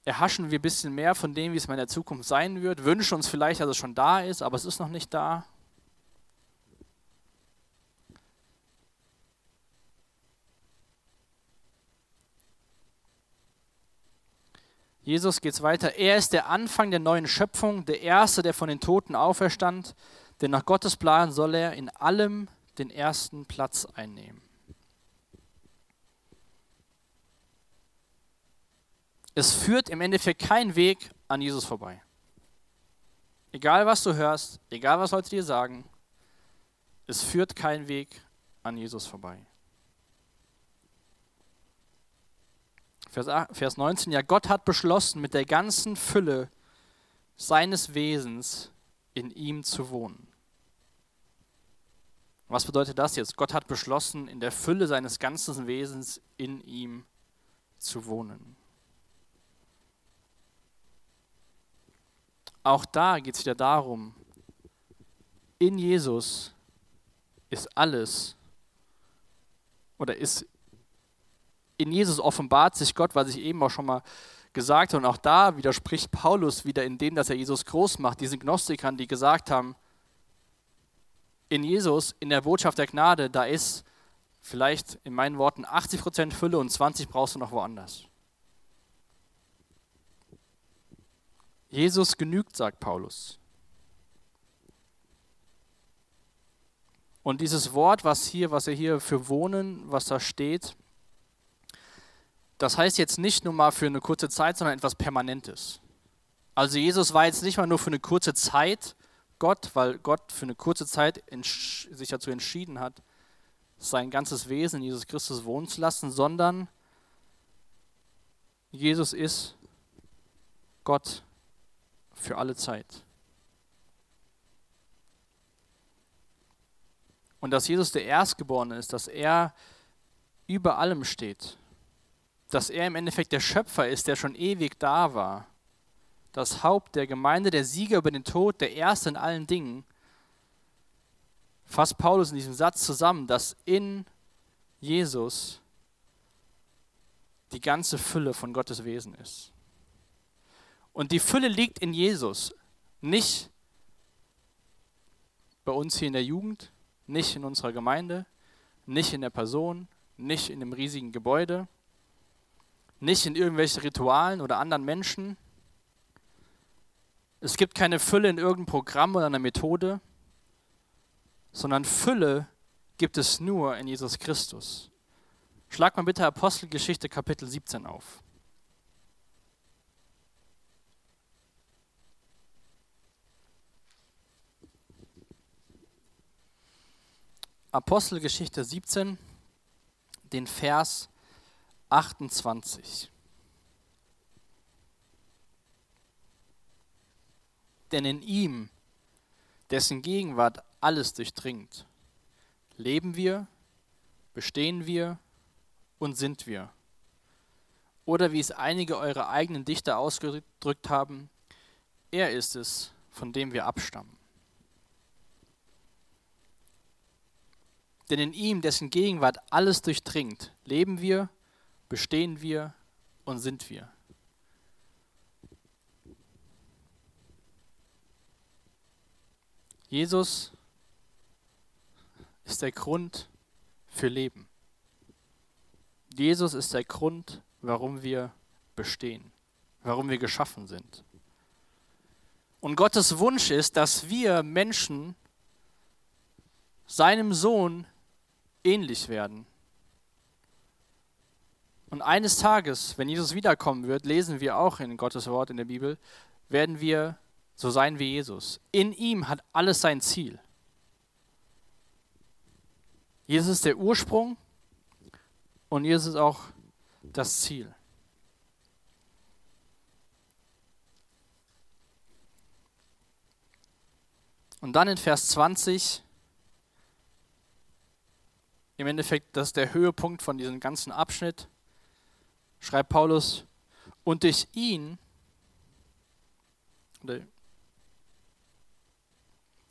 erhaschen 0.03 0.51
wir 0.51 0.59
ein 0.59 0.61
bisschen 0.61 0.93
mehr 0.93 1.15
von 1.15 1.33
dem, 1.33 1.53
wie 1.53 1.55
es 1.55 1.69
mal 1.69 1.75
in 1.75 1.79
der 1.79 1.87
Zukunft 1.87 2.27
sein 2.27 2.61
wird, 2.61 2.83
wünschen 2.83 3.15
uns 3.15 3.29
vielleicht, 3.29 3.61
dass 3.61 3.69
es 3.69 3.77
schon 3.77 3.95
da 3.95 4.19
ist, 4.19 4.41
aber 4.41 4.57
es 4.57 4.65
ist 4.65 4.81
noch 4.81 4.89
nicht 4.89 5.13
da. 5.13 5.45
Jesus 15.07 15.39
geht 15.39 15.53
es 15.53 15.61
weiter. 15.61 15.95
Er 15.95 16.17
ist 16.17 16.33
der 16.33 16.49
Anfang 16.49 16.91
der 16.91 16.99
neuen 16.99 17.27
Schöpfung, 17.27 17.85
der 17.85 18.01
Erste, 18.01 18.41
der 18.41 18.53
von 18.53 18.67
den 18.67 18.81
Toten 18.81 19.15
auferstand, 19.15 19.95
denn 20.41 20.51
nach 20.51 20.65
Gottes 20.65 20.97
Plan 20.97 21.31
soll 21.31 21.55
er 21.55 21.71
in 21.75 21.87
allem 21.91 22.49
den 22.77 22.89
ersten 22.89 23.45
Platz 23.45 23.85
einnehmen. 23.85 24.41
Es 29.33 29.53
führt 29.53 29.87
im 29.87 30.01
Endeffekt 30.01 30.41
kein 30.41 30.75
Weg 30.75 31.09
an 31.29 31.39
Jesus 31.39 31.63
vorbei. 31.63 32.03
Egal 33.53 33.85
was 33.85 34.03
du 34.03 34.13
hörst, 34.13 34.59
egal 34.69 34.99
was 34.99 35.11
Leute 35.11 35.29
dir 35.29 35.43
sagen, 35.43 35.85
es 37.05 37.23
führt 37.23 37.55
kein 37.55 37.87
Weg 37.87 38.09
an 38.61 38.75
Jesus 38.75 39.07
vorbei. 39.07 39.39
Vers 43.09 43.77
19, 43.77 44.11
ja, 44.11 44.21
Gott 44.21 44.49
hat 44.49 44.65
beschlossen, 44.65 45.21
mit 45.21 45.33
der 45.33 45.45
ganzen 45.45 45.95
Fülle 45.95 46.49
seines 47.37 47.93
Wesens 47.93 48.71
in 49.13 49.31
ihm 49.31 49.63
zu 49.63 49.89
wohnen. 49.89 50.27
Was 52.49 52.65
bedeutet 52.65 52.97
das 52.97 53.15
jetzt? 53.15 53.35
Gott 53.35 53.53
hat 53.53 53.67
beschlossen, 53.67 54.27
in 54.27 54.39
der 54.39 54.51
Fülle 54.51 54.87
seines 54.87 55.19
ganzen 55.19 55.67
Wesens 55.67 56.21
in 56.37 56.61
ihm 56.61 57.05
zu 57.77 58.05
wohnen. 58.05 58.55
Auch 62.63 62.85
da 62.85 63.19
geht 63.19 63.35
es 63.35 63.41
wieder 63.41 63.55
darum, 63.55 64.13
in 65.59 65.77
Jesus 65.77 66.53
ist 67.49 67.75
alles 67.77 68.35
oder 69.97 70.15
ist 70.15 70.45
in 71.77 71.91
Jesus 71.91 72.19
offenbart 72.19 72.75
sich 72.75 72.95
Gott, 72.95 73.15
was 73.15 73.29
ich 73.29 73.39
eben 73.39 73.61
auch 73.63 73.69
schon 73.69 73.85
mal 73.85 74.01
gesagt 74.53 74.93
hat. 74.93 74.97
Und 74.99 75.05
auch 75.05 75.17
da 75.17 75.57
widerspricht 75.57 76.11
Paulus 76.11 76.65
wieder 76.65 76.83
in 76.83 76.97
dem, 76.97 77.15
dass 77.15 77.29
er 77.29 77.35
Jesus 77.35 77.65
groß 77.65 77.99
macht, 77.99 78.19
diesen 78.21 78.39
Gnostikern, 78.39 78.97
die 78.97 79.07
gesagt 79.07 79.51
haben, 79.51 79.75
in 81.49 81.63
Jesus, 81.63 82.15
in 82.19 82.29
der 82.29 82.41
Botschaft 82.41 82.77
der 82.77 82.87
Gnade, 82.87 83.29
da 83.29 83.45
ist 83.45 83.85
vielleicht 84.41 84.99
in 85.03 85.13
meinen 85.13 85.37
Worten 85.37 85.65
80% 85.65 86.33
Fülle 86.33 86.57
und 86.57 86.69
20 86.69 87.07
brauchst 87.07 87.35
du 87.35 87.39
noch 87.39 87.51
woanders. 87.51 88.03
Jesus 91.69 92.17
genügt, 92.17 92.55
sagt 92.55 92.79
Paulus. 92.79 93.39
Und 97.23 97.41
dieses 97.41 97.73
Wort, 97.73 98.05
was 98.05 98.25
hier, 98.25 98.51
was 98.51 98.67
er 98.67 98.73
hier 98.73 99.01
für 99.01 99.27
wohnen, 99.27 99.83
was 99.85 100.05
da 100.05 100.19
steht, 100.19 100.77
das 102.57 102.77
heißt 102.77 102.97
jetzt 102.97 103.19
nicht 103.19 103.45
nur 103.45 103.53
mal 103.53 103.71
für 103.71 103.85
eine 103.85 104.01
kurze 104.01 104.29
Zeit, 104.29 104.57
sondern 104.57 104.77
etwas 104.77 104.95
Permanentes. 104.95 105.79
Also 106.55 106.79
Jesus 106.79 107.13
war 107.13 107.25
jetzt 107.25 107.43
nicht 107.43 107.57
mal 107.57 107.67
nur 107.67 107.77
für 107.77 107.87
eine 107.87 107.99
kurze 107.99 108.33
Zeit 108.33 108.95
Gott, 109.39 109.71
weil 109.75 109.99
Gott 109.99 110.31
für 110.31 110.43
eine 110.43 110.55
kurze 110.55 110.87
Zeit 110.87 111.23
sich 111.43 112.09
dazu 112.09 112.31
entschieden 112.31 112.79
hat, 112.79 113.03
sein 113.77 114.09
ganzes 114.09 114.49
Wesen 114.49 114.77
in 114.77 114.87
Jesus 114.87 115.05
Christus 115.05 115.43
wohnen 115.43 115.67
zu 115.67 115.79
lassen, 115.79 116.11
sondern 116.11 116.67
Jesus 118.71 119.13
ist 119.13 119.55
Gott 120.83 121.21
für 122.15 122.37
alle 122.37 122.55
Zeit. 122.55 123.03
Und 127.39 127.51
dass 127.51 127.67
Jesus 127.67 127.91
der 127.91 128.05
Erstgeborene 128.05 128.77
ist, 128.77 128.93
dass 128.93 129.07
er 129.07 129.53
über 130.47 130.79
allem 130.79 131.03
steht, 131.03 131.57
dass 132.49 132.69
er 132.69 132.87
im 132.87 132.95
Endeffekt 132.95 133.31
der 133.31 133.39
Schöpfer 133.39 133.87
ist, 133.87 134.07
der 134.07 134.15
schon 134.15 134.35
ewig 134.35 134.79
da 134.79 135.13
war, 135.13 135.47
das 136.31 136.63
Haupt 136.63 136.95
der 136.95 137.07
Gemeinde, 137.07 137.49
der 137.49 137.65
Sieger 137.65 137.97
über 137.97 138.11
den 138.11 138.23
Tod, 138.23 138.61
der 138.61 138.73
Erste 138.73 139.09
in 139.09 139.17
allen 139.17 139.47
Dingen, 139.47 139.83
fasst 141.65 141.97
Paulus 141.97 142.29
in 142.29 142.37
diesem 142.37 142.53
Satz 142.53 142.83
zusammen, 142.83 143.27
dass 143.27 143.55
in 143.65 144.05
Jesus 144.79 145.59
die 147.51 147.61
ganze 147.61 147.97
Fülle 147.97 148.33
von 148.33 148.53
Gottes 148.53 148.83
Wesen 148.83 149.15
ist. 149.15 149.51
Und 150.93 151.11
die 151.11 151.19
Fülle 151.19 151.47
liegt 151.47 151.79
in 151.79 151.93
Jesus, 151.93 152.55
nicht 153.01 153.49
bei 155.63 155.71
uns 155.71 155.97
hier 155.97 156.07
in 156.07 156.13
der 156.13 156.23
Jugend, 156.23 156.71
nicht 157.07 157.35
in 157.35 157.43
unserer 157.43 157.71
Gemeinde, 157.71 158.25
nicht 158.85 159.13
in 159.13 159.21
der 159.21 159.29
Person, 159.29 159.87
nicht 160.17 160.49
in 160.49 160.59
dem 160.59 160.73
riesigen 160.73 161.11
Gebäude, 161.11 161.67
nicht 162.99 163.25
in 163.25 163.35
irgendwelchen 163.35 163.81
Ritualen 163.81 164.41
oder 164.41 164.57
anderen 164.57 164.83
Menschen. 164.83 165.37
Es 167.39 167.57
gibt 167.57 167.75
keine 167.75 167.99
Fülle 167.99 168.29
in 168.29 168.37
irgendeinem 168.37 168.65
Programm 168.65 169.15
oder 169.15 169.27
einer 169.27 169.39
Methode, 169.39 170.01
sondern 171.51 171.85
Fülle 171.85 172.47
gibt 172.97 173.17
es 173.17 173.39
nur 173.39 173.77
in 173.77 173.87
Jesus 173.87 174.17
Christus. 174.17 174.89
Schlag 175.69 175.95
mal 175.97 176.03
bitte 176.03 176.25
Apostelgeschichte 176.25 177.09
Kapitel 177.09 177.47
17 177.47 177.85
auf. 177.85 178.23
Apostelgeschichte 187.71 188.63
17, 188.63 189.19
den 190.31 190.47
Vers 190.47 191.09
28. 191.89 193.11
Denn 197.91 198.05
in 198.05 198.21
ihm, 198.21 198.69
dessen 199.69 200.01
Gegenwart 200.01 200.63
alles 200.81 201.13
durchdringt, 201.13 201.85
leben 202.77 203.15
wir, 203.15 203.47
bestehen 204.33 204.85
wir 204.85 205.19
und 205.99 206.17
sind 206.17 206.47
wir. 206.47 206.69
Oder 208.05 208.31
wie 208.31 208.39
es 208.39 208.51
einige 208.51 208.97
eurer 208.97 209.29
eigenen 209.29 209.65
Dichter 209.65 209.97
ausgedrückt 209.97 210.89
haben, 210.89 211.29
er 212.11 212.31
ist 212.31 212.55
es, 212.55 212.91
von 213.11 213.33
dem 213.33 213.51
wir 213.51 213.65
abstammen. 213.65 214.15
Denn 218.09 218.19
in 218.19 218.33
ihm, 218.33 218.61
dessen 218.61 218.89
Gegenwart 218.89 219.37
alles 219.51 219.81
durchdringt, 219.81 220.53
leben 220.63 221.01
wir, 221.01 221.29
bestehen 221.89 222.41
wir 222.41 222.73
und 223.25 223.39
sind 223.39 223.69
wir. 223.69 223.89
Jesus 229.89 230.51
ist 232.45 232.61
der 232.61 232.71
Grund 232.71 233.29
für 233.87 234.07
Leben. 234.07 234.47
Jesus 236.17 236.53
ist 236.53 236.73
der 236.73 236.83
Grund, 236.83 237.41
warum 237.61 238.01
wir 238.01 238.31
bestehen, 238.75 239.31
warum 239.83 240.09
wir 240.09 240.17
geschaffen 240.17 240.67
sind. 240.67 241.03
Und 242.59 242.75
Gottes 242.75 243.17
Wunsch 243.19 243.51
ist, 243.51 243.77
dass 243.77 244.09
wir 244.09 244.43
Menschen 244.43 245.15
seinem 246.85 247.33
Sohn 247.33 247.85
ähnlich 248.63 249.09
werden. 249.09 249.45
Und 251.89 252.01
eines 252.01 252.37
Tages, 252.37 252.97
wenn 252.97 253.07
Jesus 253.07 253.33
wiederkommen 253.33 253.87
wird, 253.87 254.05
lesen 254.05 254.39
wir 254.39 254.57
auch 254.57 254.79
in 254.79 254.97
Gottes 254.97 255.27
Wort 255.27 255.49
in 255.49 255.57
der 255.57 255.65
Bibel, 255.65 255.97
werden 256.49 256.79
wir 256.79 257.17
so 257.55 257.69
sein 257.69 257.97
wie 257.99 258.11
Jesus. 258.11 258.59
In 258.71 258.93
ihm 258.93 259.27
hat 259.27 259.43
alles 259.53 259.81
sein 259.81 260.01
Ziel. 260.01 260.39
Jesus 263.25 263.49
ist 263.49 263.65
der 263.65 263.77
Ursprung 263.77 264.37
und 265.69 265.85
Jesus 265.85 266.07
ist 266.07 266.15
auch 266.15 266.41
das 267.03 267.41
Ziel. 267.41 267.73
Und 274.59 274.73
dann 274.73 274.87
in 274.87 274.97
Vers 274.97 275.27
20 275.29 276.03
im 278.77 278.87
Endeffekt, 278.87 279.35
das 279.35 279.49
ist 279.49 279.57
der 279.57 279.73
Höhepunkt 279.73 280.21
von 280.21 280.37
diesem 280.37 280.59
ganzen 280.59 280.91
Abschnitt, 280.91 281.47
schreibt 282.59 282.89
Paulus, 282.89 283.43
und 284.03 284.23
durch 284.23 284.47
ihn, 284.53 284.97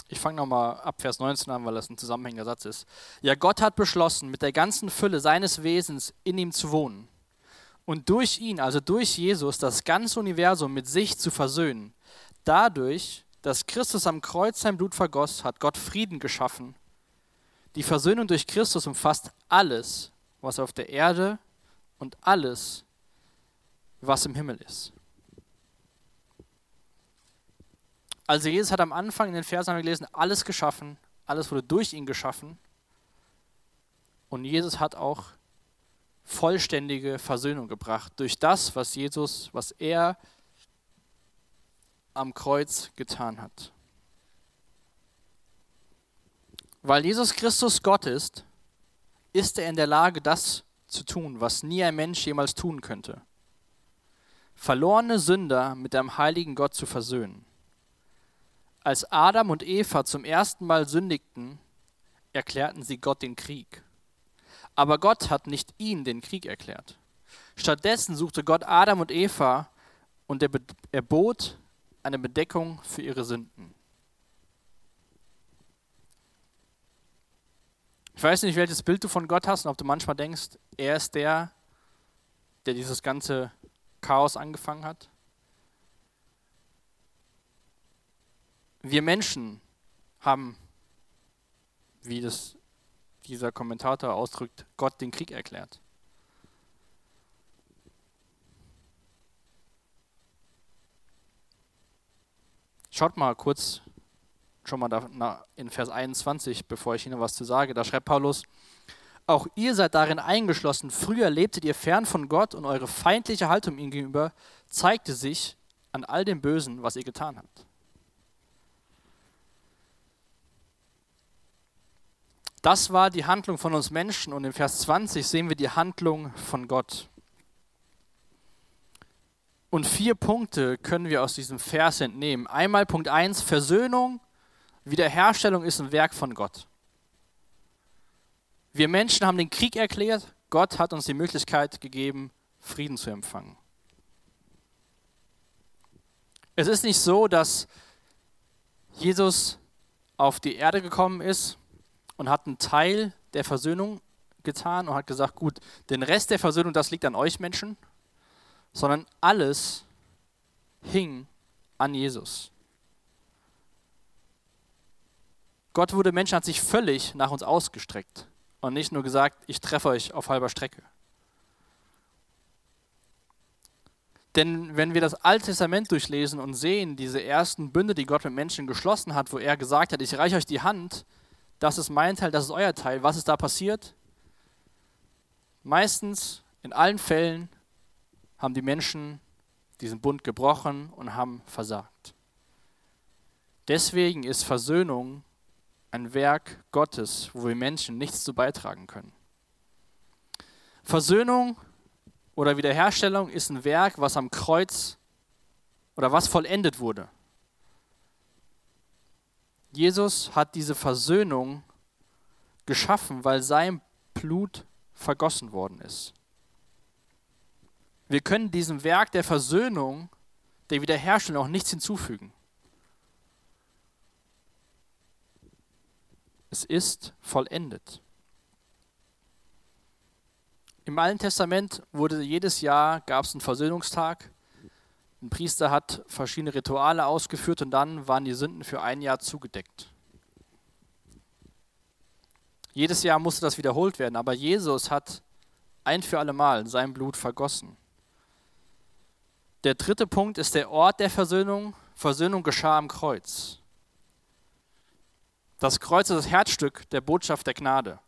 ich 0.08 0.20
fange 0.20 0.36
nochmal 0.36 0.80
ab 0.80 1.00
Vers 1.00 1.18
19 1.18 1.52
an, 1.52 1.64
weil 1.64 1.74
das 1.74 1.90
ein 1.90 1.98
zusammenhängender 1.98 2.44
Satz 2.44 2.64
ist. 2.66 2.86
Ja, 3.22 3.34
Gott 3.34 3.60
hat 3.60 3.76
beschlossen, 3.76 4.30
mit 4.30 4.42
der 4.42 4.52
ganzen 4.52 4.90
Fülle 4.90 5.20
seines 5.20 5.62
Wesens 5.62 6.14
in 6.24 6.38
ihm 6.38 6.52
zu 6.52 6.70
wohnen 6.70 7.08
und 7.84 8.08
durch 8.08 8.38
ihn, 8.38 8.60
also 8.60 8.80
durch 8.80 9.16
Jesus, 9.16 9.58
das 9.58 9.84
ganze 9.84 10.20
Universum 10.20 10.72
mit 10.72 10.86
sich 10.86 11.18
zu 11.18 11.30
versöhnen. 11.30 11.94
Dadurch, 12.44 13.24
dass 13.42 13.66
Christus 13.66 14.06
am 14.06 14.20
Kreuz 14.20 14.60
sein 14.60 14.76
Blut 14.76 14.94
vergoss, 14.94 15.44
hat 15.44 15.60
Gott 15.60 15.76
Frieden 15.76 16.18
geschaffen 16.18 16.74
die 17.76 17.82
Versöhnung 17.82 18.26
durch 18.26 18.46
Christus 18.46 18.86
umfasst 18.86 19.30
alles, 19.48 20.10
was 20.40 20.58
auf 20.58 20.72
der 20.72 20.88
Erde 20.88 21.38
und 21.98 22.16
alles, 22.20 22.84
was 24.00 24.26
im 24.26 24.34
Himmel 24.34 24.56
ist. 24.58 24.92
Also 28.26 28.48
Jesus 28.48 28.72
hat 28.72 28.80
am 28.80 28.92
Anfang 28.92 29.28
in 29.28 29.34
den 29.34 29.44
Versen 29.44 29.70
haben 29.70 29.76
wir 29.76 29.82
gelesen, 29.82 30.06
alles 30.12 30.44
geschaffen, 30.44 30.98
alles 31.26 31.50
wurde 31.50 31.62
durch 31.62 31.92
ihn 31.92 32.06
geschaffen. 32.06 32.58
Und 34.28 34.44
Jesus 34.44 34.80
hat 34.80 34.96
auch 34.96 35.24
vollständige 36.24 37.20
Versöhnung 37.20 37.68
gebracht 37.68 38.12
durch 38.16 38.38
das, 38.38 38.74
was 38.74 38.94
Jesus, 38.96 39.48
was 39.52 39.70
er 39.72 40.18
am 42.14 42.34
Kreuz 42.34 42.90
getan 42.96 43.40
hat. 43.40 43.72
Weil 46.82 47.04
Jesus 47.04 47.32
Christus 47.32 47.82
Gott 47.82 48.06
ist, 48.06 48.44
ist 49.32 49.58
er 49.58 49.68
in 49.68 49.76
der 49.76 49.86
Lage, 49.86 50.20
das 50.20 50.64
zu 50.96 51.04
tun, 51.04 51.40
was 51.40 51.62
nie 51.62 51.84
ein 51.84 51.94
Mensch 51.94 52.26
jemals 52.26 52.54
tun 52.54 52.80
könnte. 52.80 53.20
Verlorene 54.54 55.18
Sünder 55.18 55.74
mit 55.74 55.94
einem 55.94 56.16
heiligen 56.16 56.54
Gott 56.54 56.74
zu 56.74 56.86
versöhnen. 56.86 57.44
Als 58.82 59.04
Adam 59.12 59.50
und 59.50 59.62
Eva 59.62 60.04
zum 60.04 60.24
ersten 60.24 60.66
Mal 60.66 60.88
sündigten, 60.88 61.58
erklärten 62.32 62.82
sie 62.82 62.98
Gott 62.98 63.22
den 63.22 63.36
Krieg. 63.36 63.82
Aber 64.74 64.98
Gott 64.98 65.30
hat 65.30 65.46
nicht 65.46 65.74
ihnen 65.78 66.04
den 66.04 66.20
Krieg 66.20 66.46
erklärt. 66.46 66.98
Stattdessen 67.56 68.16
suchte 68.16 68.44
Gott 68.44 68.64
Adam 68.64 69.00
und 69.00 69.10
Eva 69.10 69.70
und 70.26 70.42
er 70.42 70.50
erbot 70.92 71.58
eine 72.02 72.18
Bedeckung 72.18 72.80
für 72.82 73.02
ihre 73.02 73.24
Sünden. 73.24 73.75
Ich 78.16 78.22
weiß 78.22 78.44
nicht, 78.44 78.56
welches 78.56 78.82
Bild 78.82 79.04
du 79.04 79.08
von 79.08 79.28
Gott 79.28 79.46
hast 79.46 79.66
und 79.66 79.70
ob 79.70 79.76
du 79.76 79.84
manchmal 79.84 80.16
denkst, 80.16 80.58
er 80.78 80.96
ist 80.96 81.14
der, 81.14 81.52
der 82.64 82.72
dieses 82.72 83.02
ganze 83.02 83.52
Chaos 84.00 84.38
angefangen 84.38 84.86
hat. 84.86 85.10
Wir 88.80 89.02
Menschen 89.02 89.60
haben, 90.20 90.56
wie 92.02 92.22
das 92.22 92.56
dieser 93.26 93.52
Kommentator 93.52 94.14
ausdrückt, 94.14 94.64
Gott 94.78 94.98
den 95.02 95.10
Krieg 95.10 95.30
erklärt. 95.30 95.78
Schaut 102.88 103.18
mal 103.18 103.34
kurz 103.34 103.82
schon 104.68 104.80
mal 104.80 104.88
da, 104.88 105.44
in 105.56 105.70
Vers 105.70 105.88
21, 105.88 106.66
bevor 106.66 106.94
ich 106.94 107.06
Ihnen 107.06 107.20
was 107.20 107.34
zu 107.34 107.44
sage. 107.44 107.74
Da 107.74 107.84
schreibt 107.84 108.06
Paulus, 108.06 108.42
auch 109.26 109.46
ihr 109.56 109.74
seid 109.74 109.94
darin 109.94 110.18
eingeschlossen. 110.18 110.90
Früher 110.90 111.30
lebtet 111.30 111.64
ihr 111.64 111.74
fern 111.74 112.06
von 112.06 112.28
Gott 112.28 112.54
und 112.54 112.64
eure 112.64 112.86
feindliche 112.86 113.48
Haltung 113.48 113.78
ihm 113.78 113.90
gegenüber 113.90 114.32
zeigte 114.68 115.14
sich 115.14 115.56
an 115.92 116.04
all 116.04 116.24
dem 116.24 116.40
Bösen, 116.40 116.82
was 116.82 116.96
ihr 116.96 117.04
getan 117.04 117.36
habt. 117.36 117.66
Das 122.62 122.92
war 122.92 123.10
die 123.10 123.24
Handlung 123.24 123.58
von 123.58 123.74
uns 123.74 123.90
Menschen 123.90 124.32
und 124.32 124.44
im 124.44 124.52
Vers 124.52 124.80
20 124.80 125.26
sehen 125.26 125.48
wir 125.48 125.56
die 125.56 125.70
Handlung 125.70 126.32
von 126.34 126.66
Gott. 126.66 127.08
Und 129.70 129.86
vier 129.86 130.14
Punkte 130.14 130.78
können 130.78 131.08
wir 131.08 131.22
aus 131.22 131.34
diesem 131.34 131.58
Vers 131.58 132.00
entnehmen. 132.00 132.46
Einmal 132.46 132.86
Punkt 132.86 133.08
1, 133.08 133.40
Versöhnung, 133.42 134.20
Wiederherstellung 134.86 135.64
ist 135.64 135.80
ein 135.80 135.90
Werk 135.90 136.14
von 136.14 136.32
Gott. 136.32 136.68
Wir 138.72 138.86
Menschen 138.86 139.26
haben 139.26 139.36
den 139.36 139.50
Krieg 139.50 139.74
erklärt, 139.74 140.34
Gott 140.48 140.78
hat 140.78 140.92
uns 140.92 141.06
die 141.06 141.14
Möglichkeit 141.14 141.80
gegeben, 141.80 142.30
Frieden 142.60 142.96
zu 142.96 143.10
empfangen. 143.10 143.56
Es 146.54 146.68
ist 146.68 146.84
nicht 146.84 146.98
so, 146.98 147.26
dass 147.26 147.66
Jesus 148.92 149.58
auf 150.16 150.38
die 150.38 150.54
Erde 150.54 150.80
gekommen 150.80 151.20
ist 151.20 151.58
und 152.16 152.28
hat 152.28 152.46
einen 152.46 152.58
Teil 152.58 153.12
der 153.34 153.42
Versöhnung 153.42 154.00
getan 154.44 154.86
und 154.88 154.94
hat 154.94 155.08
gesagt, 155.08 155.34
gut, 155.34 155.58
den 155.90 156.04
Rest 156.04 156.30
der 156.30 156.38
Versöhnung, 156.38 156.72
das 156.72 156.92
liegt 156.92 157.04
an 157.04 157.16
euch 157.16 157.40
Menschen, 157.40 157.76
sondern 158.72 159.04
alles 159.20 159.84
hing 160.80 161.26
an 161.76 161.92
Jesus. 161.92 162.52
Gott 165.76 165.92
wurde 165.92 166.10
Mensch, 166.10 166.32
hat 166.32 166.46
sich 166.46 166.62
völlig 166.62 167.14
nach 167.14 167.30
uns 167.30 167.42
ausgestreckt 167.42 168.26
und 168.60 168.72
nicht 168.72 168.92
nur 168.92 169.02
gesagt, 169.02 169.44
ich 169.46 169.60
treffe 169.60 169.90
euch 169.90 170.14
auf 170.14 170.30
halber 170.30 170.48
Strecke. 170.48 170.82
Denn 174.36 174.74
wenn 174.74 174.94
wir 174.94 175.02
das 175.02 175.12
Alte 175.12 175.44
Testament 175.44 175.92
durchlesen 175.92 176.40
und 176.40 176.54
sehen, 176.54 176.96
diese 176.96 177.22
ersten 177.22 177.72
Bünde, 177.72 177.94
die 177.94 178.06
Gott 178.06 178.24
mit 178.24 178.32
Menschen 178.32 178.66
geschlossen 178.66 179.14
hat, 179.14 179.34
wo 179.34 179.38
er 179.38 179.58
gesagt 179.58 179.92
hat, 179.92 180.00
ich 180.00 180.16
reiche 180.16 180.36
euch 180.36 180.46
die 180.46 180.62
Hand, 180.62 181.04
das 181.58 181.76
ist 181.76 181.90
mein 181.90 182.16
Teil, 182.16 182.30
das 182.30 182.44
ist 182.44 182.52
euer 182.52 182.74
Teil. 182.74 183.02
Was 183.02 183.18
ist 183.18 183.28
da 183.28 183.36
passiert? 183.36 183.92
Meistens, 185.62 186.42
in 186.62 186.72
allen 186.72 186.96
Fällen, 186.96 187.50
haben 188.38 188.54
die 188.54 188.62
Menschen 188.62 189.20
diesen 189.82 190.00
Bund 190.00 190.24
gebrochen 190.24 190.88
und 190.96 191.12
haben 191.12 191.42
versagt. 191.44 192.14
Deswegen 193.68 194.22
ist 194.22 194.42
Versöhnung 194.42 195.22
ein 195.90 196.14
Werk 196.14 196.62
Gottes, 196.72 197.30
wo 197.32 197.46
wir 197.46 197.54
Menschen 197.54 197.98
nichts 197.98 198.24
zu 198.24 198.34
beitragen 198.34 198.86
können. 198.86 199.12
Versöhnung 200.82 201.56
oder 202.34 202.56
Wiederherstellung 202.56 203.28
ist 203.28 203.50
ein 203.50 203.64
Werk, 203.64 203.98
was 203.98 204.16
am 204.16 204.30
Kreuz 204.30 204.98
oder 205.96 206.12
was 206.12 206.28
vollendet 206.28 206.78
wurde. 206.78 207.08
Jesus 209.72 210.34
hat 210.34 210.54
diese 210.54 210.74
Versöhnung 210.74 211.62
geschaffen, 212.66 213.24
weil 213.24 213.42
sein 213.42 213.80
Blut 214.14 214.64
vergossen 214.94 215.52
worden 215.52 215.80
ist. 215.80 216.14
Wir 218.08 218.20
können 218.20 218.50
diesem 218.50 218.84
Werk 218.84 219.10
der 219.12 219.24
Versöhnung, 219.24 220.08
der 220.70 220.80
Wiederherstellung 220.80 221.44
auch 221.44 221.48
nichts 221.48 221.70
hinzufügen. 221.70 222.32
Es 226.56 226.64
ist 226.64 227.12
vollendet. 227.20 228.00
Im 230.86 230.98
Alten 230.98 231.18
Testament 231.18 231.82
wurde 231.92 232.22
jedes 232.22 232.62
Jahr 232.62 233.02
gab 233.02 233.26
es 233.26 233.34
einen 233.34 233.42
Versöhnungstag 233.42 234.30
ein 235.22 235.30
Priester 235.30 235.70
hat 235.70 236.02
verschiedene 236.06 236.54
Rituale 236.54 237.04
ausgeführt 237.04 237.60
und 237.62 237.70
dann 237.70 238.06
waren 238.06 238.24
die 238.24 238.34
Sünden 238.34 238.64
für 238.64 238.82
ein 238.82 239.02
Jahr 239.02 239.18
zugedeckt. 239.18 239.90
Jedes 242.72 243.02
Jahr 243.02 243.18
musste 243.18 243.40
das 243.40 243.58
wiederholt 243.58 243.98
werden, 243.98 244.16
aber 244.16 244.34
Jesus 244.34 244.90
hat 244.90 245.22
ein 245.84 246.02
für 246.02 246.18
alle 246.18 246.32
Mal 246.32 246.66
sein 246.66 246.94
Blut 246.94 247.16
vergossen. 247.16 247.76
Der 249.64 249.74
dritte 249.74 250.06
Punkt 250.06 250.38
ist 250.38 250.54
der 250.54 250.70
Ort 250.70 251.00
der 251.00 251.10
Versöhnung. 251.10 251.74
Versöhnung 251.94 252.42
geschah 252.42 252.78
am 252.78 252.88
Kreuz. 252.88 253.58
Das 255.58 255.80
Kreuz 255.80 256.10
ist 256.10 256.16
das 256.16 256.28
Herzstück 256.28 256.88
der 256.90 257.00
Botschaft 257.00 257.46
der 257.46 257.54
Gnade. 257.54 257.98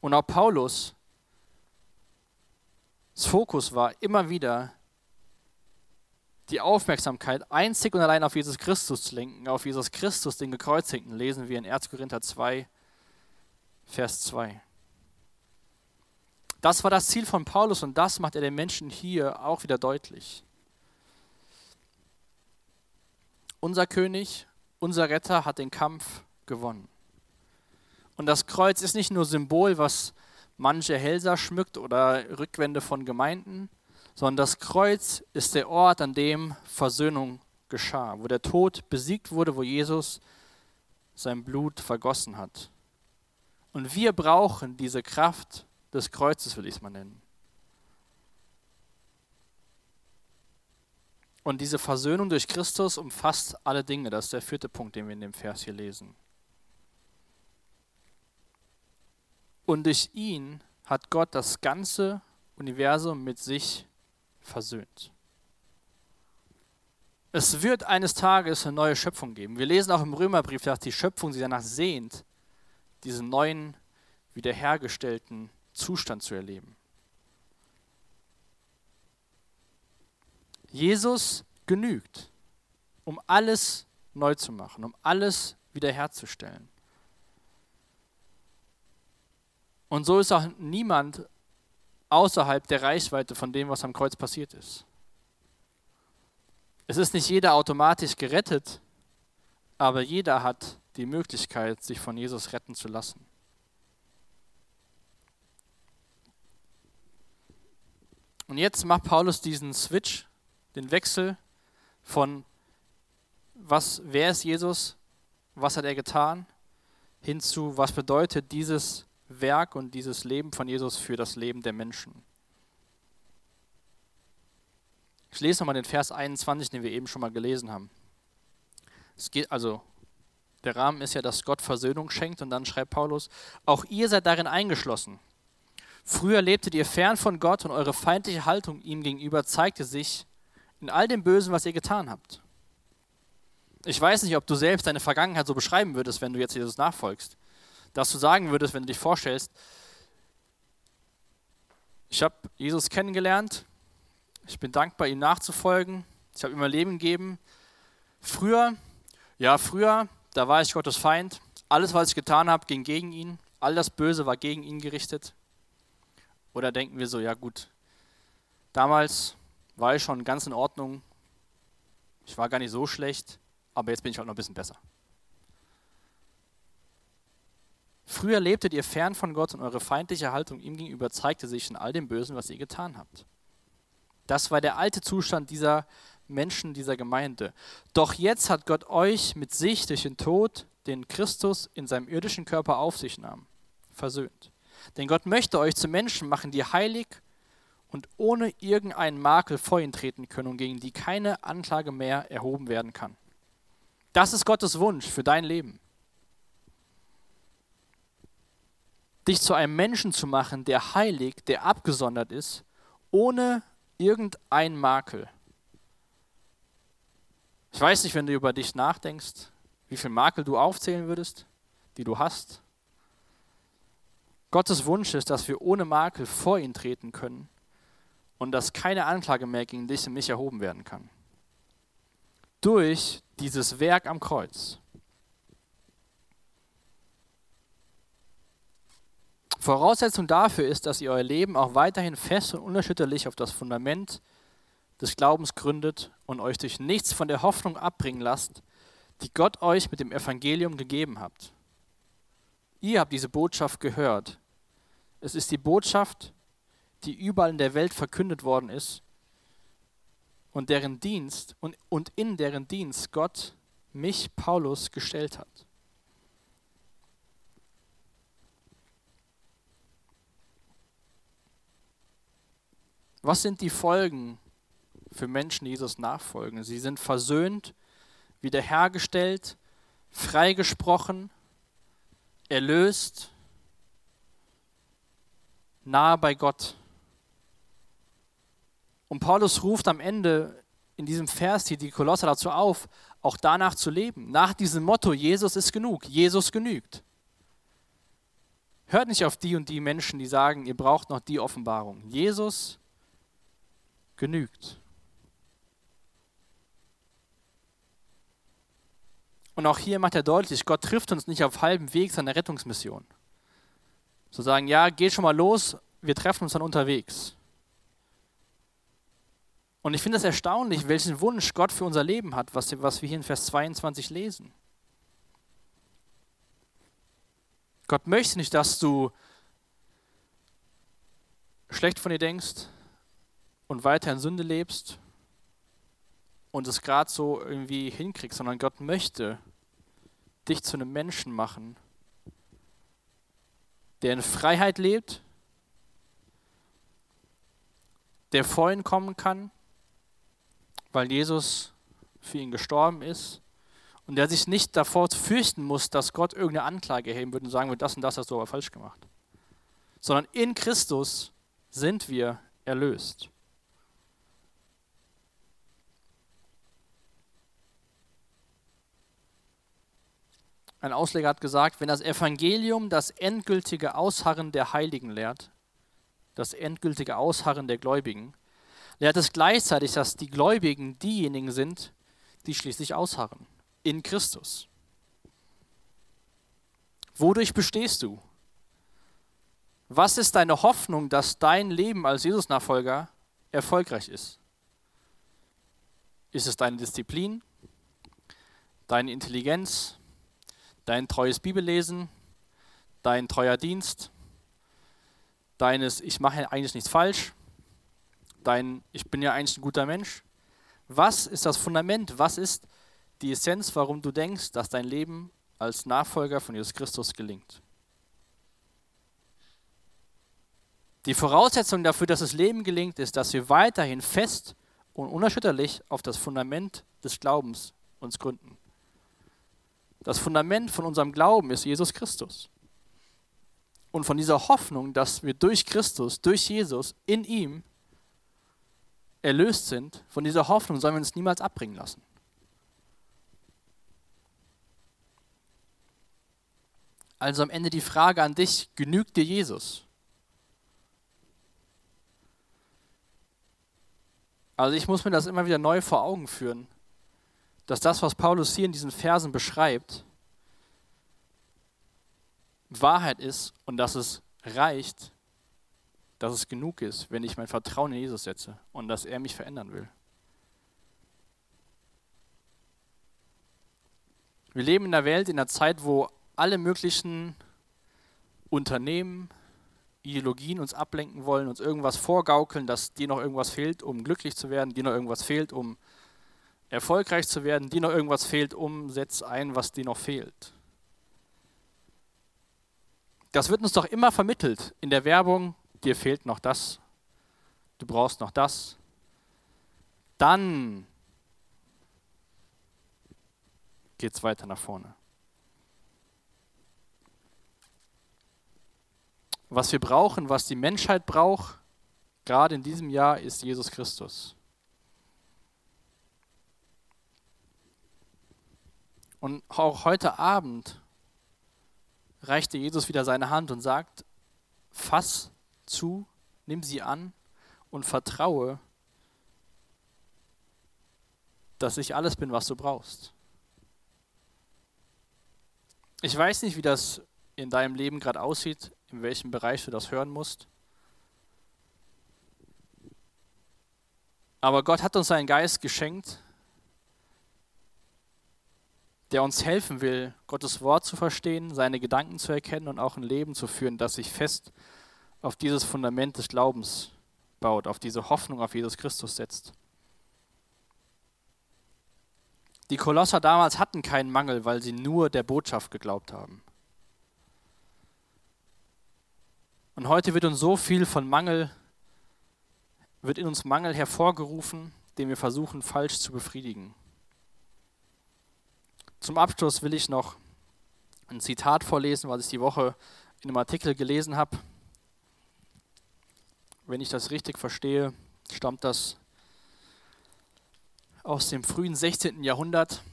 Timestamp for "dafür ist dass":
240.26-241.02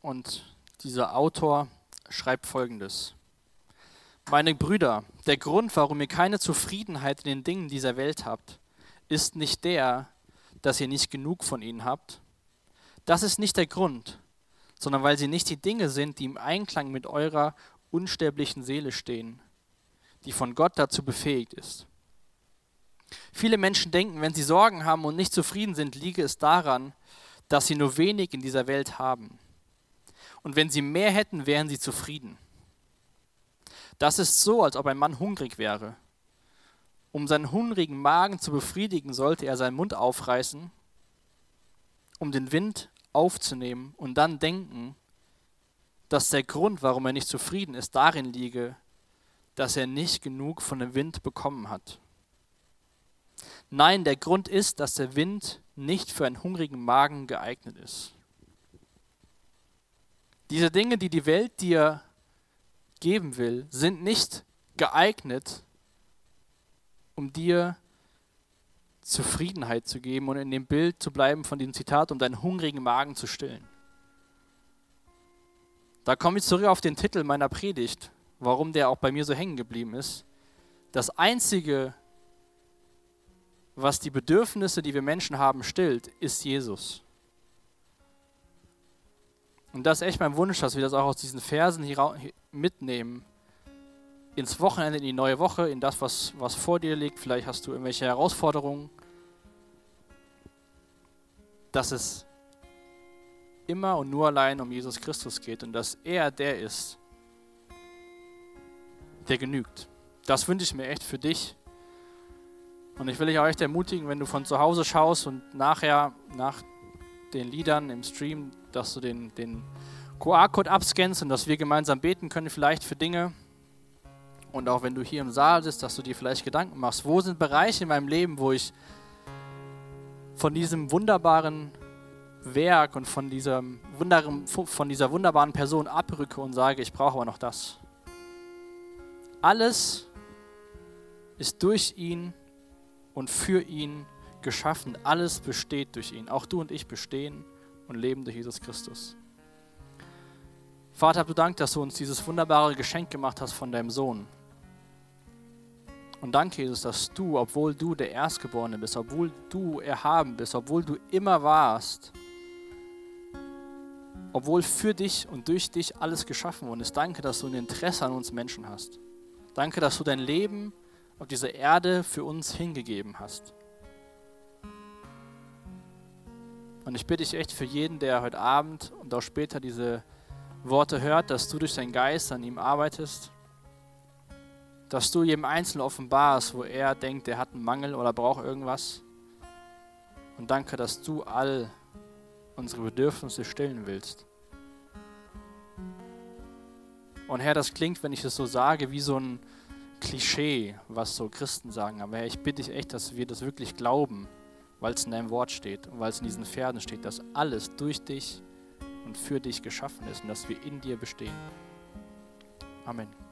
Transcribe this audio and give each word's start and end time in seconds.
Und 0.00 0.46
dieser 0.80 1.14
Autor 1.14 1.68
schreibt 2.08 2.46
folgendes. 2.46 3.12
Meine 4.30 4.54
Brüder, 4.54 5.04
der 5.26 5.36
Grund, 5.36 5.76
warum 5.76 6.00
ihr 6.00 6.06
keine 6.06 6.38
Zufriedenheit 6.38 7.18
in 7.18 7.28
den 7.28 7.44
Dingen 7.44 7.68
dieser 7.68 7.98
Welt 7.98 8.24
habt, 8.24 8.60
ist 9.08 9.36
nicht 9.36 9.62
der, 9.64 10.08
dass 10.62 10.80
ihr 10.80 10.88
nicht 10.88 11.10
genug 11.10 11.44
von 11.44 11.60
ihnen 11.60 11.84
habt. 11.84 12.22
Das 13.04 13.22
ist 13.22 13.38
nicht 13.38 13.58
der 13.58 13.66
Grund, 13.66 14.18
sondern 14.80 15.02
weil 15.02 15.18
sie 15.18 15.28
nicht 15.28 15.50
die 15.50 15.60
Dinge 15.60 15.90
sind, 15.90 16.18
die 16.18 16.24
im 16.24 16.38
Einklang 16.38 16.90
mit 16.90 17.06
eurer 17.06 17.54
unsterblichen 17.90 18.64
Seele 18.64 18.90
stehen, 18.90 19.38
die 20.24 20.32
von 20.32 20.54
Gott 20.54 20.72
dazu 20.76 21.02
befähigt 21.02 21.54
ist. 21.54 21.86
Viele 23.32 23.58
Menschen 23.58 23.92
denken, 23.92 24.20
wenn 24.20 24.34
sie 24.34 24.42
Sorgen 24.42 24.84
haben 24.84 25.04
und 25.04 25.16
nicht 25.16 25.32
zufrieden 25.32 25.74
sind, 25.74 25.94
liege 25.94 26.22
es 26.22 26.38
daran, 26.38 26.92
dass 27.48 27.66
sie 27.66 27.74
nur 27.74 27.96
wenig 27.96 28.32
in 28.32 28.40
dieser 28.40 28.66
Welt 28.66 28.98
haben. 28.98 29.38
Und 30.42 30.56
wenn 30.56 30.70
sie 30.70 30.82
mehr 30.82 31.10
hätten, 31.10 31.46
wären 31.46 31.68
sie 31.68 31.78
zufrieden. 31.78 32.38
Das 33.98 34.18
ist 34.18 34.40
so, 34.40 34.62
als 34.62 34.76
ob 34.76 34.86
ein 34.86 34.98
Mann 34.98 35.18
hungrig 35.18 35.58
wäre. 35.58 35.96
Um 37.12 37.28
seinen 37.28 37.52
hungrigen 37.52 38.00
Magen 38.00 38.40
zu 38.40 38.50
befriedigen, 38.50 39.14
sollte 39.14 39.46
er 39.46 39.56
seinen 39.56 39.76
Mund 39.76 39.94
aufreißen, 39.94 40.70
um 42.18 42.32
den 42.32 42.50
Wind 42.50 42.90
aufzunehmen 43.12 43.94
und 43.96 44.14
dann 44.14 44.38
denken, 44.38 44.96
dass 46.08 46.30
der 46.30 46.42
Grund, 46.42 46.82
warum 46.82 47.06
er 47.06 47.12
nicht 47.12 47.28
zufrieden 47.28 47.74
ist, 47.74 47.94
darin 47.94 48.32
liege, 48.32 48.76
dass 49.54 49.76
er 49.76 49.86
nicht 49.86 50.22
genug 50.22 50.62
von 50.62 50.78
dem 50.78 50.94
Wind 50.94 51.22
bekommen 51.22 51.68
hat. 51.68 51.98
Nein, 53.70 54.04
der 54.04 54.16
Grund 54.16 54.48
ist, 54.48 54.80
dass 54.80 54.94
der 54.94 55.16
Wind 55.16 55.60
nicht 55.76 56.10
für 56.10 56.26
einen 56.26 56.42
hungrigen 56.42 56.82
Magen 56.84 57.26
geeignet 57.26 57.76
ist. 57.78 58.14
Diese 60.50 60.70
Dinge, 60.70 60.98
die 60.98 61.08
die 61.08 61.26
Welt 61.26 61.60
dir 61.60 62.02
geben 63.00 63.36
will, 63.36 63.66
sind 63.70 64.02
nicht 64.02 64.44
geeignet, 64.76 65.64
um 67.14 67.32
dir 67.32 67.76
Zufriedenheit 69.00 69.86
zu 69.86 70.00
geben 70.00 70.28
und 70.28 70.36
in 70.36 70.50
dem 70.50 70.66
Bild 70.66 71.02
zu 71.02 71.10
bleiben 71.10 71.44
von 71.44 71.58
diesem 71.58 71.74
Zitat, 71.74 72.10
um 72.10 72.18
deinen 72.18 72.42
hungrigen 72.42 72.82
Magen 72.82 73.14
zu 73.14 73.26
stillen. 73.26 73.66
Da 76.04 76.16
komme 76.16 76.38
ich 76.38 76.44
zurück 76.44 76.66
auf 76.66 76.80
den 76.80 76.96
Titel 76.96 77.24
meiner 77.24 77.48
Predigt, 77.48 78.10
warum 78.44 78.72
der 78.72 78.88
auch 78.88 78.98
bei 78.98 79.12
mir 79.12 79.24
so 79.24 79.34
hängen 79.34 79.56
geblieben 79.56 79.94
ist. 79.94 80.24
Das 80.92 81.10
Einzige, 81.10 81.94
was 83.76 83.98
die 83.98 84.10
Bedürfnisse, 84.10 84.82
die 84.82 84.94
wir 84.94 85.02
Menschen 85.02 85.38
haben, 85.38 85.62
stillt, 85.62 86.08
ist 86.20 86.44
Jesus. 86.44 87.02
Und 89.72 89.84
das 89.84 90.00
ist 90.00 90.08
echt 90.08 90.20
mein 90.20 90.36
Wunsch, 90.36 90.60
dass 90.60 90.76
wir 90.76 90.82
das 90.82 90.94
auch 90.94 91.04
aus 91.04 91.16
diesen 91.16 91.40
Versen 91.40 91.82
hier 91.82 92.14
mitnehmen. 92.52 93.24
Ins 94.36 94.60
Wochenende, 94.60 94.98
in 94.98 95.04
die 95.04 95.12
neue 95.12 95.38
Woche, 95.38 95.68
in 95.68 95.80
das, 95.80 96.00
was, 96.00 96.32
was 96.38 96.54
vor 96.54 96.78
dir 96.78 96.94
liegt. 96.94 97.18
Vielleicht 97.18 97.46
hast 97.46 97.66
du 97.66 97.72
irgendwelche 97.72 98.04
Herausforderungen. 98.04 98.88
Dass 101.72 101.90
es 101.90 102.24
immer 103.66 103.96
und 103.96 104.10
nur 104.10 104.26
allein 104.28 104.60
um 104.60 104.70
Jesus 104.70 105.00
Christus 105.00 105.40
geht 105.40 105.62
und 105.62 105.72
dass 105.72 105.98
er 106.04 106.30
der 106.30 106.60
ist, 106.60 106.98
der 109.28 109.38
genügt. 109.38 109.88
Das 110.26 110.48
wünsche 110.48 110.64
ich 110.64 110.74
mir 110.74 110.88
echt 110.88 111.02
für 111.02 111.18
dich. 111.18 111.56
Und 112.98 113.08
ich 113.08 113.18
will 113.18 113.26
dich 113.26 113.38
auch 113.38 113.46
echt 113.46 113.60
ermutigen, 113.60 114.08
wenn 114.08 114.18
du 114.18 114.26
von 114.26 114.44
zu 114.44 114.58
Hause 114.58 114.84
schaust 114.84 115.26
und 115.26 115.42
nachher, 115.54 116.12
nach 116.36 116.62
den 117.32 117.48
Liedern 117.48 117.90
im 117.90 118.02
Stream, 118.02 118.52
dass 118.70 118.94
du 118.94 119.00
den, 119.00 119.34
den 119.34 119.64
QR-Code 120.20 120.70
abscannst 120.70 121.22
und 121.22 121.28
dass 121.28 121.46
wir 121.46 121.56
gemeinsam 121.56 122.00
beten 122.00 122.28
können, 122.28 122.48
vielleicht 122.48 122.84
für 122.84 122.94
Dinge. 122.94 123.32
Und 124.52 124.68
auch 124.68 124.82
wenn 124.82 124.94
du 124.94 125.02
hier 125.02 125.20
im 125.20 125.32
Saal 125.32 125.62
bist, 125.62 125.82
dass 125.82 125.96
du 125.96 126.02
dir 126.02 126.14
vielleicht 126.14 126.44
Gedanken 126.44 126.78
machst, 126.78 127.04
wo 127.04 127.20
sind 127.20 127.38
Bereiche 127.38 127.82
in 127.82 127.88
meinem 127.88 128.06
Leben, 128.06 128.38
wo 128.38 128.52
ich 128.52 128.72
von 130.36 130.54
diesem 130.54 130.92
wunderbaren 130.92 131.72
Werk 132.44 132.94
und 132.94 133.06
von, 133.06 133.30
diesem 133.30 133.80
von 134.66 134.88
dieser 134.88 135.10
wunderbaren 135.10 135.52
Person 135.52 135.88
abrücke 135.88 136.40
und 136.40 136.52
sage, 136.52 136.82
ich 136.82 136.92
brauche 136.92 137.14
aber 137.14 137.24
noch 137.24 137.38
das. 137.38 137.78
Alles 139.44 140.08
ist 141.36 141.62
durch 141.62 141.92
ihn 141.98 142.32
und 143.12 143.28
für 143.28 143.60
ihn 143.60 144.06
geschaffen. 144.40 144.96
Alles 145.04 145.40
besteht 145.40 145.96
durch 145.96 146.12
ihn. 146.12 146.30
Auch 146.30 146.46
du 146.46 146.62
und 146.62 146.70
ich 146.70 146.86
bestehen 146.86 147.44
und 147.86 147.96
leben 147.96 148.24
durch 148.24 148.36
Jesus 148.36 148.58
Christus. 148.58 149.16
Vater, 150.94 151.20
hab 151.20 151.26
du 151.26 151.34
Dank, 151.34 151.58
dass 151.58 151.74
du 151.74 151.82
uns 151.82 151.96
dieses 151.96 152.26
wunderbare 152.26 152.74
Geschenk 152.74 153.10
gemacht 153.10 153.42
hast 153.42 153.52
von 153.52 153.70
deinem 153.70 153.90
Sohn. 153.90 154.26
Und 156.22 156.34
danke, 156.34 156.62
Jesus, 156.62 156.80
dass 156.80 157.12
du, 157.12 157.38
obwohl 157.38 157.74
du 157.74 157.94
der 157.94 158.12
Erstgeborene 158.12 158.78
bist, 158.78 158.96
obwohl 158.96 159.30
du 159.50 159.78
erhaben 159.80 160.38
bist, 160.38 160.54
obwohl 160.54 160.82
du 160.82 160.96
immer 161.10 161.42
warst, 161.42 162.14
obwohl 164.32 164.62
für 164.62 164.94
dich 164.94 165.28
und 165.28 165.46
durch 165.46 165.70
dich 165.70 165.94
alles 165.98 166.24
geschaffen 166.24 166.66
worden 166.66 166.80
ist, 166.80 166.96
danke, 166.96 167.20
dass 167.20 167.40
du 167.40 167.48
ein 167.48 167.54
Interesse 167.54 168.06
an 168.06 168.12
uns 168.12 168.32
Menschen 168.32 168.66
hast. 168.66 169.00
Danke, 169.54 169.80
dass 169.80 169.98
du 169.98 170.04
dein 170.04 170.18
Leben 170.18 170.72
auf 171.20 171.28
dieser 171.28 171.54
Erde 171.54 172.02
für 172.02 172.24
uns 172.24 172.54
hingegeben 172.54 173.20
hast. 173.20 173.54
Und 176.84 176.96
ich 176.96 177.06
bitte 177.06 177.22
dich 177.22 177.34
echt 177.34 177.52
für 177.52 177.64
jeden, 177.64 178.00
der 178.00 178.20
heute 178.20 178.38
Abend 178.38 178.92
und 179.00 179.14
auch 179.14 179.22
später 179.22 179.60
diese 179.60 180.02
Worte 180.64 181.00
hört, 181.00 181.30
dass 181.30 181.48
du 181.48 181.58
durch 181.58 181.74
deinen 181.74 181.92
Geist 181.92 182.32
an 182.32 182.42
ihm 182.42 182.58
arbeitest, 182.58 183.30
dass 184.88 185.10
du 185.12 185.22
jedem 185.22 185.44
Einzelnen 185.44 185.82
offenbarst, 185.82 186.52
wo 186.54 186.64
er 186.64 186.94
denkt, 186.96 187.28
er 187.28 187.38
hat 187.38 187.52
einen 187.54 187.62
Mangel 187.62 187.94
oder 187.94 188.12
braucht 188.12 188.44
irgendwas. 188.44 189.02
Und 190.36 190.50
danke, 190.50 190.76
dass 190.76 191.00
du 191.00 191.22
all 191.22 191.70
unsere 192.56 192.82
Bedürfnisse 192.82 193.44
stillen 193.44 193.86
willst. 193.86 194.26
Und 197.28 197.40
Herr, 197.40 197.54
das 197.54 197.72
klingt, 197.72 198.02
wenn 198.02 198.12
ich 198.12 198.24
es 198.24 198.36
so 198.36 198.46
sage, 198.46 198.90
wie 198.90 199.00
so 199.00 199.18
ein 199.18 199.38
Klischee, 200.00 200.74
was 200.88 201.16
so 201.16 201.28
Christen 201.28 201.70
sagen. 201.70 202.02
Aber 202.02 202.18
Herr, 202.18 202.26
ich 202.26 202.38
bitte 202.38 202.62
dich 202.62 202.74
echt, 202.74 202.92
dass 202.92 203.16
wir 203.16 203.26
das 203.26 203.40
wirklich 203.40 203.76
glauben, 203.76 204.28
weil 204.80 204.92
es 204.92 205.04
in 205.04 205.12
deinem 205.12 205.30
Wort 205.30 205.50
steht 205.50 205.86
und 205.86 205.98
weil 206.00 206.10
es 206.10 206.18
in 206.18 206.26
diesen 206.26 206.44
Pferden 206.44 206.80
steht, 206.80 207.04
dass 207.04 207.22
alles 207.32 207.74
durch 207.76 208.02
dich 208.02 208.42
und 209.06 209.16
für 209.16 209.40
dich 209.40 209.62
geschaffen 209.62 210.06
ist 210.08 210.22
und 210.22 210.28
dass 210.28 210.48
wir 210.48 210.62
in 210.64 210.80
dir 210.80 210.96
bestehen. 210.96 211.34
Amen. 212.84 213.23